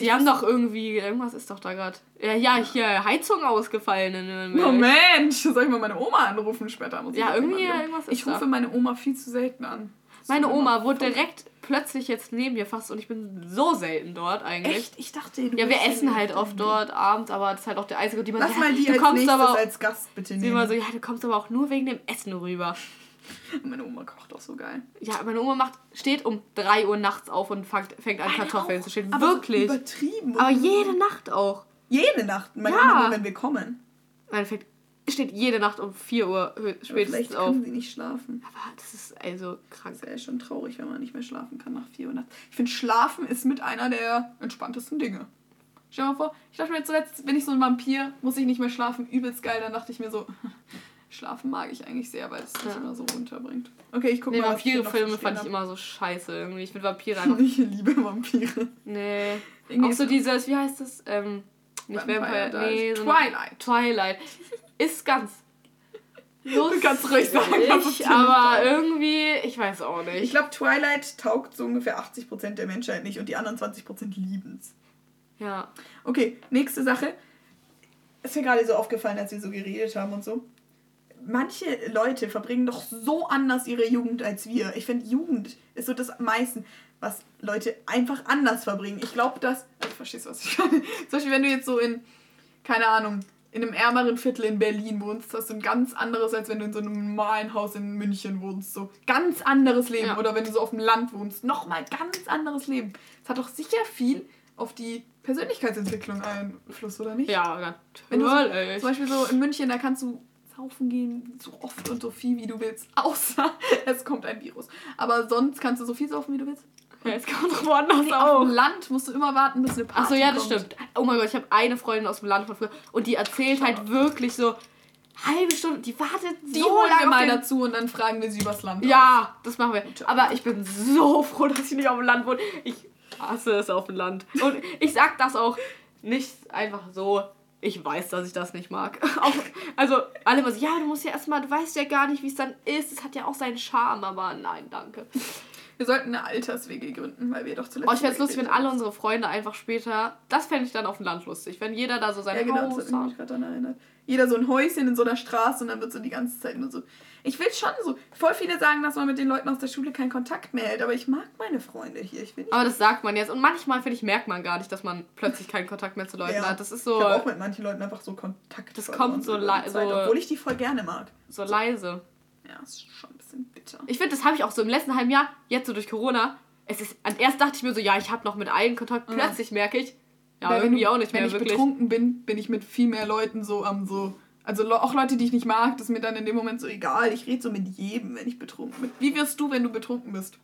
Die 0.00 0.10
haben 0.12 0.26
doch 0.26 0.42
irgendwie, 0.42 0.98
irgendwas 0.98 1.32
ist 1.32 1.48
doch 1.48 1.60
da 1.60 1.72
gerade. 1.72 1.96
Ja, 2.20 2.34
ja, 2.34 2.56
hier 2.56 3.04
Heizung 3.04 3.44
ausgefallen 3.44 4.14
in 4.14 4.26
Nürnberg. 4.26 4.66
Moment, 4.66 5.32
soll 5.32 5.62
ich 5.62 5.68
mal 5.68 5.78
meine 5.78 5.96
Oma 5.96 6.26
anrufen 6.26 6.68
später? 6.68 7.02
Muss 7.02 7.14
ich 7.14 7.20
Ja, 7.20 7.36
irgendwie 7.36 7.62
irgendwas 7.64 8.08
ist 8.08 8.12
Ich 8.12 8.26
rufe 8.26 8.40
da. 8.40 8.46
meine 8.46 8.68
Oma 8.72 8.96
viel 8.96 9.14
zu 9.16 9.30
selten 9.30 9.64
an. 9.64 9.92
Das 10.20 10.28
Meine 10.28 10.48
Oma 10.48 10.80
voll- 10.82 10.96
direkt 10.96 11.44
plötzlich 11.66 12.08
jetzt 12.08 12.32
neben 12.32 12.54
mir 12.54 12.66
fast 12.66 12.90
und 12.90 12.98
ich 12.98 13.08
bin 13.08 13.44
so 13.48 13.74
selten 13.74 14.14
dort 14.14 14.42
eigentlich. 14.42 14.76
Echt? 14.76 14.94
Ich 14.98 15.12
dachte, 15.12 15.42
Ja, 15.42 15.68
wir 15.68 15.82
essen 15.86 16.14
halt 16.14 16.34
oft 16.34 16.58
dort 16.58 16.90
abends, 16.90 17.30
aber 17.30 17.50
das 17.52 17.60
ist 17.60 17.66
halt 17.66 17.78
auch 17.78 17.86
der 17.86 17.98
einzige, 17.98 18.24
die 18.24 18.32
man 18.32 18.40
Lass 18.42 18.54
so, 18.54 18.58
mal 18.60 18.72
die 18.74 18.84
du 18.84 18.92
als 18.92 19.02
kommst 19.02 19.28
aber 19.28 19.50
auch, 19.50 19.56
als 19.56 19.78
Gast 19.78 20.14
bitte 20.14 20.34
nehmen. 20.34 20.52
immer 20.52 20.66
so, 20.66 20.74
ja, 20.74 20.84
du 20.92 21.00
kommst 21.00 21.24
aber 21.24 21.36
auch 21.36 21.50
nur 21.50 21.70
wegen 21.70 21.86
dem 21.86 21.98
Essen 22.06 22.32
rüber. 22.32 22.76
Meine 23.64 23.84
Oma 23.84 24.04
kocht 24.04 24.32
auch 24.32 24.40
so 24.40 24.54
geil. 24.54 24.82
Ja, 25.00 25.14
meine 25.24 25.40
Oma 25.40 25.56
macht, 25.56 25.72
steht 25.92 26.24
um 26.24 26.42
3 26.54 26.86
Uhr 26.86 26.96
nachts 26.96 27.28
auf 27.28 27.50
und 27.50 27.64
fängt, 27.66 27.92
fängt 28.00 28.20
an, 28.20 28.30
Kartoffeln 28.30 28.80
zu 28.82 28.88
stehen. 28.90 29.12
aber 29.12 29.26
Wirklich. 29.26 29.66
So 29.68 29.74
übertrieben. 29.74 30.38
aber 30.38 30.50
jede 30.50 30.96
Nacht 30.96 31.32
auch. 31.32 31.64
Jede 31.88 32.24
Nacht. 32.24 32.54
Meine 32.56 32.76
Ja. 32.76 32.82
Oma 32.92 33.10
wenn 33.10 33.24
wir 33.24 33.34
kommen. 33.34 33.80
Meine 34.30 34.46
fängt, 34.46 34.64
steht 35.08 35.32
jede 35.32 35.58
Nacht 35.60 35.78
um 35.80 35.92
4 35.94 36.28
Uhr 36.28 36.54
hö- 36.56 36.58
Aber 36.58 36.74
Vielleicht 36.80 36.86
spätestens 36.86 37.36
auf. 37.36 37.50
können 37.50 37.64
sie 37.64 37.70
nicht 37.70 37.92
schlafen. 37.92 38.42
Aber 38.46 38.74
das 38.76 38.94
ist 38.94 39.24
also 39.24 39.58
krank. 39.70 39.94
Das 39.94 40.02
wäre 40.02 40.12
ja 40.12 40.18
schon 40.18 40.38
traurig, 40.38 40.78
wenn 40.78 40.88
man 40.88 41.00
nicht 41.00 41.14
mehr 41.14 41.22
schlafen 41.22 41.58
kann 41.58 41.74
nach 41.74 41.86
4 41.96 42.08
Uhr 42.08 42.14
nachts. 42.14 42.34
Ich 42.50 42.56
finde, 42.56 42.70
Schlafen 42.70 43.26
ist 43.26 43.44
mit 43.44 43.60
einer 43.60 43.88
der 43.90 44.34
entspanntesten 44.40 44.98
Dinge. 44.98 45.26
Stell 45.90 46.04
dir 46.04 46.10
mal 46.12 46.16
vor, 46.16 46.34
ich 46.50 46.58
dachte 46.58 46.72
mir 46.72 46.82
zuletzt, 46.84 47.24
bin 47.24 47.36
ich 47.36 47.44
so 47.44 47.52
ein 47.52 47.60
Vampir, 47.60 48.12
muss 48.20 48.36
ich 48.36 48.44
nicht 48.46 48.58
mehr 48.60 48.68
schlafen, 48.70 49.08
übelst 49.08 49.42
geil. 49.42 49.60
Dann 49.62 49.72
dachte 49.72 49.92
ich 49.92 50.00
mir 50.00 50.10
so, 50.10 50.26
Schlafen 51.08 51.50
mag 51.50 51.70
ich 51.70 51.86
eigentlich 51.86 52.10
sehr, 52.10 52.30
weil 52.32 52.42
es 52.42 52.52
mich 52.64 52.74
Ja. 52.74 52.80
immer 52.80 52.94
so 52.94 53.04
runterbringt. 53.14 53.70
Okay, 53.92 54.08
ich 54.08 54.20
gucke 54.20 54.36
Nee, 54.36 54.42
mal. 54.42 54.50
Vampire-Filme 54.54 55.16
fand 55.16 55.38
ich 55.38 55.46
immer 55.46 55.64
so 55.66 55.76
scheiße 55.76 56.32
irgendwie. 56.36 56.62
Ich 56.64 56.72
finde 56.72 56.88
Vampire 56.88 57.20
einfach. 57.22 57.38
Ich 57.38 57.56
liebe 57.58 57.96
Vampire. 58.04 58.68
Nee. 58.84 59.36
Irgendwie 59.68 59.90
Auch 59.92 59.96
so 59.96 60.02
ist- 60.02 60.10
dieses, 60.10 60.48
wie 60.48 60.56
heißt 60.56 60.80
das? 60.80 61.04
Ähm, 61.06 61.44
nicht 61.86 62.00
Vampire 62.08 62.20
Vampire, 62.52 62.66
nee, 62.68 62.94
so 62.96 63.04
Twilight. 63.04 64.18
Ist 64.78 65.04
ganz 65.04 65.30
lustig. 66.44 66.80
Du 66.80 66.86
kannst 66.86 67.10
ruhig 67.10 67.28
sagen, 67.28 67.54
es 67.54 67.96
dir 67.98 68.10
aber 68.10 68.64
irgendwie, 68.64 69.32
ich 69.44 69.58
weiß 69.58 69.82
auch 69.82 70.04
nicht. 70.04 70.22
Ich 70.22 70.30
glaube, 70.30 70.50
Twilight 70.50 71.18
taugt 71.18 71.56
so 71.56 71.64
ungefähr 71.64 71.98
80% 71.98 72.50
der 72.50 72.66
Menschheit 72.66 73.04
nicht 73.04 73.18
und 73.18 73.28
die 73.28 73.36
anderen 73.36 73.58
20% 73.58 74.14
lieben's. 74.16 74.74
ja. 75.38 75.68
Okay, 76.04 76.38
nächste 76.50 76.82
Sache. 76.82 77.14
Ist 78.22 78.36
mir 78.36 78.42
gerade 78.42 78.66
so 78.66 78.74
aufgefallen, 78.74 79.18
als 79.18 79.32
wir 79.32 79.40
so 79.40 79.50
geredet 79.50 79.94
haben 79.96 80.12
und 80.12 80.24
so. 80.24 80.44
Manche 81.24 81.64
Leute 81.92 82.28
verbringen 82.28 82.66
doch 82.66 82.82
so 82.82 83.26
anders 83.26 83.66
ihre 83.66 83.86
Jugend 83.88 84.22
als 84.22 84.46
wir. 84.46 84.76
Ich 84.76 84.86
finde, 84.86 85.06
Jugend 85.06 85.56
ist 85.74 85.86
so 85.86 85.94
das 85.94 86.10
am 86.10 86.24
meisten, 86.24 86.64
was 87.00 87.20
Leute 87.40 87.74
einfach 87.86 88.24
anders 88.26 88.64
verbringen. 88.64 89.00
Ich 89.02 89.12
glaube, 89.12 89.40
dass. 89.40 89.64
Also, 89.80 89.94
verstehst 89.96 90.26
du, 90.26 90.30
was 90.30 90.44
ich 90.44 90.58
meine? 90.58 90.70
Zum 90.82 91.10
Beispiel, 91.10 91.32
wenn 91.32 91.42
du 91.42 91.48
jetzt 91.48 91.66
so 91.66 91.78
in, 91.78 92.04
keine 92.64 92.86
Ahnung, 92.86 93.20
in 93.56 93.62
einem 93.62 93.72
ärmeren 93.72 94.18
Viertel 94.18 94.44
in 94.44 94.58
Berlin 94.58 95.00
wohnst, 95.00 95.32
hast 95.32 95.48
du 95.48 95.54
ein 95.54 95.62
ganz 95.62 95.94
anderes, 95.94 96.34
als 96.34 96.50
wenn 96.50 96.58
du 96.58 96.66
in 96.66 96.72
so 96.74 96.78
einem 96.78 96.92
normalen 96.92 97.54
Haus 97.54 97.74
in 97.74 97.94
München 97.94 98.42
wohnst. 98.42 98.74
So 98.74 98.90
ganz 99.06 99.40
anderes 99.40 99.88
Leben. 99.88 100.08
Ja. 100.08 100.18
Oder 100.18 100.34
wenn 100.34 100.44
du 100.44 100.52
so 100.52 100.60
auf 100.60 100.70
dem 100.70 100.78
Land 100.78 101.14
wohnst, 101.14 101.42
nochmal 101.42 101.84
ganz 101.84 102.28
anderes 102.28 102.66
Leben. 102.66 102.92
Es 103.22 103.30
hat 103.30 103.38
doch 103.38 103.48
sicher 103.48 103.78
viel 103.90 104.28
auf 104.56 104.74
die 104.74 105.04
Persönlichkeitsentwicklung 105.22 106.20
Einfluss, 106.20 107.00
oder 107.00 107.14
nicht? 107.14 107.30
Ja, 107.30 107.74
Wenn 108.10 108.20
du 108.20 108.28
so, 108.28 108.34
natürlich. 108.34 108.80
zum 108.80 108.88
Beispiel 108.90 109.08
so 109.08 109.24
in 109.24 109.38
München, 109.38 109.68
da 109.70 109.78
kannst 109.78 110.02
du 110.02 110.20
saufen 110.54 110.88
gehen, 110.90 111.38
so 111.42 111.52
oft 111.62 111.88
und 111.88 112.02
so 112.02 112.10
viel, 112.10 112.36
wie 112.36 112.46
du 112.46 112.60
willst. 112.60 112.88
Außer 112.94 113.52
es 113.86 114.04
kommt 114.04 114.26
ein 114.26 114.40
Virus. 114.42 114.68
Aber 114.98 115.28
sonst 115.28 115.60
kannst 115.60 115.80
du 115.80 115.86
so 115.86 115.94
viel 115.94 116.08
saufen, 116.08 116.34
wie 116.34 116.38
du 116.38 116.46
willst. 116.46 116.64
Ja, 117.06 117.14
jetzt 117.14 117.26
kann 117.26 117.42
man 117.42 117.50
doch 117.50 117.64
woanders 117.64 118.12
Auf 118.12 118.12
auch. 118.12 118.40
dem 118.42 118.50
Land 118.50 118.90
musst 118.90 119.08
du 119.08 119.12
immer 119.12 119.34
warten, 119.34 119.62
bis 119.62 119.74
eine 119.74 119.84
Party 119.84 120.02
Achso, 120.02 120.14
ja, 120.14 120.32
das 120.32 120.48
kommt. 120.48 120.60
stimmt. 120.60 120.76
Oh 120.96 121.04
mein 121.04 121.16
Gott, 121.18 121.26
ich 121.26 121.34
habe 121.34 121.46
eine 121.50 121.76
Freundin 121.76 122.06
aus 122.06 122.20
dem 122.20 122.28
Land 122.28 122.46
von 122.46 122.56
früher 122.56 122.70
und 122.92 123.06
die 123.06 123.14
erzählt 123.14 123.62
halt 123.62 123.88
wirklich 123.88 124.34
so 124.34 124.54
halbe 125.24 125.54
Stunde, 125.54 125.80
die 125.80 125.98
wartet 125.98 126.36
Die 126.42 126.60
so 126.60 126.70
holen 126.70 126.90
wir 126.90 126.96
lange 126.96 127.06
mal 127.06 127.16
auf 127.16 127.20
den 127.22 127.28
dazu 127.40 127.62
und 127.62 127.72
dann 127.74 127.88
fragen 127.88 128.20
wir 128.20 128.30
sie 128.30 128.40
übers 128.40 128.62
Land. 128.62 128.84
Ja, 128.84 129.34
das 129.42 129.56
machen 129.58 129.74
wir. 129.74 129.82
Aber 130.06 130.32
ich 130.32 130.42
bin 130.42 130.64
so 130.64 131.22
froh, 131.22 131.48
dass 131.48 131.60
ich 131.60 131.76
nicht 131.76 131.88
auf 131.88 131.96
dem 131.96 132.04
Land 132.04 132.26
wohne. 132.26 132.38
Ich 132.64 132.74
hasse 133.18 133.52
es 133.52 133.70
auf 133.70 133.86
dem 133.86 133.96
Land. 133.96 134.26
Und 134.42 134.56
ich 134.80 134.92
sag 134.92 135.16
das 135.18 135.34
auch 135.36 135.56
nicht 136.02 136.30
einfach 136.52 136.82
so. 136.92 137.22
Ich 137.62 137.82
weiß, 137.82 138.10
dass 138.10 138.26
ich 138.26 138.34
das 138.34 138.52
nicht 138.52 138.70
mag. 138.70 138.98
Auch, 139.22 139.32
also, 139.76 139.96
alle 140.24 140.52
so, 140.52 140.60
ja, 140.64 140.78
du 140.78 140.84
musst 140.84 141.04
ja 141.04 141.12
erstmal, 141.12 141.40
du 141.40 141.50
weißt 141.50 141.74
ja 141.74 141.84
gar 141.84 142.06
nicht, 142.06 142.22
wie 142.22 142.26
es 142.28 142.34
dann 142.34 142.54
ist. 142.66 142.92
Es 142.92 143.02
hat 143.02 143.14
ja 143.16 143.24
auch 143.24 143.34
seinen 143.34 143.56
Charme, 143.56 144.04
aber 144.04 144.34
nein, 144.34 144.66
danke. 144.70 145.06
Wir 145.78 145.84
sollten 145.86 146.08
eine 146.14 146.24
Alters-WG 146.24 146.92
gründen, 146.92 147.30
weil 147.34 147.44
wir 147.44 147.54
doch 147.54 147.68
zuletzt. 147.68 147.90
Oh, 147.90 147.94
ich 147.94 148.00
fände 148.00 148.14
es 148.14 148.18
lustig, 148.18 148.38
wenn 148.38 148.46
alle 148.46 148.70
unsere 148.70 148.92
Freunde 148.92 149.28
einfach 149.28 149.54
später. 149.54 150.16
Das 150.30 150.46
fände 150.46 150.64
ich 150.64 150.72
dann 150.72 150.86
auf 150.86 150.96
dem 150.96 151.04
Land 151.04 151.26
lustig. 151.26 151.60
Wenn 151.60 151.74
jeder 151.74 151.98
da 152.00 152.14
so 152.14 152.22
sein 152.22 152.36
Ja, 152.36 152.42
genau, 152.42 152.74
das 152.74 152.86
Haus 152.86 152.92
hat 152.92 153.04
mich 153.06 153.16
gerade 153.16 153.28
daran 153.28 153.42
erinnert. 153.42 153.76
Jeder 154.06 154.26
so 154.28 154.36
ein 154.36 154.48
Häuschen 154.48 154.88
in 154.88 154.96
so 154.96 155.02
einer 155.02 155.16
Straße 155.16 155.64
und 155.64 155.68
dann 155.68 155.80
wird 155.80 155.92
so 155.92 155.98
die 155.98 156.08
ganze 156.10 156.38
Zeit 156.40 156.56
nur 156.56 156.70
so. 156.70 156.82
Ich 157.24 157.38
will 157.40 157.52
schon 157.52 157.70
so. 157.84 157.98
Voll 158.12 158.32
viele 158.34 158.58
sagen, 158.58 158.82
dass 158.84 158.94
man 158.94 159.06
mit 159.06 159.18
den 159.18 159.26
Leuten 159.28 159.48
aus 159.48 159.58
der 159.58 159.66
Schule 159.66 159.90
keinen 159.92 160.10
Kontakt 160.10 160.54
mehr 160.54 160.64
hält, 160.64 160.80
aber 160.80 160.94
ich 160.94 161.08
mag 161.08 161.24
meine 161.38 161.58
Freunde 161.60 162.00
hier. 162.00 162.22
Ich 162.22 162.36
will 162.36 162.44
nicht. 162.44 162.52
Aber 162.54 162.64
das 162.64 162.78
sagt 162.78 163.02
man 163.04 163.16
jetzt. 163.16 163.30
Und 163.30 163.40
manchmal, 163.40 163.82
finde 163.82 163.96
ich, 163.96 164.02
merkt 164.04 164.28
man 164.28 164.42
gar 164.44 164.58
nicht, 164.58 164.70
dass 164.72 164.84
man 164.84 165.04
plötzlich 165.16 165.48
keinen 165.48 165.66
Kontakt 165.66 165.96
mehr 165.96 166.06
zu 166.08 166.16
Leuten 166.16 166.34
Ja. 166.36 166.48
hat. 166.48 166.60
Das 166.60 166.70
ist 166.72 166.84
so, 166.84 166.98
Ich 166.98 167.04
habe 167.04 167.16
auch 167.16 167.24
mit 167.26 167.38
manchen 167.38 167.64
Leuten 167.64 167.82
einfach 167.82 168.00
so 168.00 168.14
Kontakt. 168.14 168.78
Das 168.78 168.90
kommt 168.92 169.24
so 169.24 169.32
über 169.32 169.40
die 169.40 169.46
lei- 169.46 169.62
Zeit, 169.68 169.88
so- 169.88 169.94
Obwohl 169.94 170.18
ich 170.18 170.28
die 170.28 170.36
voll 170.36 170.54
gerne 170.54 170.84
mag. 170.84 171.08
so 171.28 171.42
leise. 171.44 172.00
Ja, 172.48 172.62
ist 172.62 172.88
schon 172.88 173.10
bitter. 173.66 173.84
Ich 173.86 173.98
finde, 173.98 174.14
das 174.16 174.24
habe 174.24 174.36
ich 174.36 174.44
auch 174.44 174.50
so 174.50 174.62
im 174.62 174.68
letzten 174.68 174.94
halben 174.96 175.10
Jahr, 175.10 175.28
jetzt 175.48 175.66
so 175.66 175.72
durch 175.72 175.88
Corona. 175.88 176.38
Es 176.66 176.80
ist, 176.80 176.96
an 177.02 177.14
erst 177.18 177.40
dachte 177.40 177.56
ich 177.56 177.62
mir 177.62 177.74
so, 177.74 177.80
ja, 177.80 177.96
ich 177.98 178.10
habe 178.10 178.24
noch 178.24 178.34
mit 178.36 178.48
allen 178.48 178.74
Kontakt. 178.76 179.06
Plötzlich 179.06 179.52
merke 179.52 179.78
ich, 179.78 179.94
ja, 180.42 180.50
Weil 180.50 180.56
wenn 180.58 180.66
irgendwie 180.68 180.84
du- 180.84 180.90
auch 180.90 180.98
nicht 180.98 181.12
wenn 181.12 181.20
mehr 181.20 181.26
ich 181.28 181.32
wirklich. 181.32 181.52
betrunken 181.52 181.88
bin, 181.88 182.22
bin 182.22 182.38
ich 182.38 182.48
mit 182.48 182.64
viel 182.64 182.88
mehr 182.88 183.06
Leuten 183.06 183.44
so 183.44 183.64
am 183.64 183.86
so. 183.86 184.14
Also 184.44 184.68
auch 184.74 184.94
Leute, 184.94 185.16
die 185.16 185.24
ich 185.24 185.32
nicht 185.32 185.46
mag, 185.46 185.76
das 185.76 185.88
ist 185.88 185.90
mir 185.90 186.00
dann 186.00 186.14
in 186.16 186.24
dem 186.24 186.36
Moment 186.36 186.60
so 186.60 186.66
egal. 186.68 187.12
Ich 187.12 187.26
rede 187.26 187.42
so 187.42 187.50
mit 187.50 187.66
jedem, 187.78 188.14
wenn 188.14 188.28
ich 188.28 188.38
betrunken 188.38 188.80
bin. 188.80 188.90
Wie 189.00 189.14
wirst 189.14 189.40
du, 189.40 189.50
wenn 189.50 189.62
du 189.62 189.70
betrunken 189.70 190.12
bist? 190.12 190.38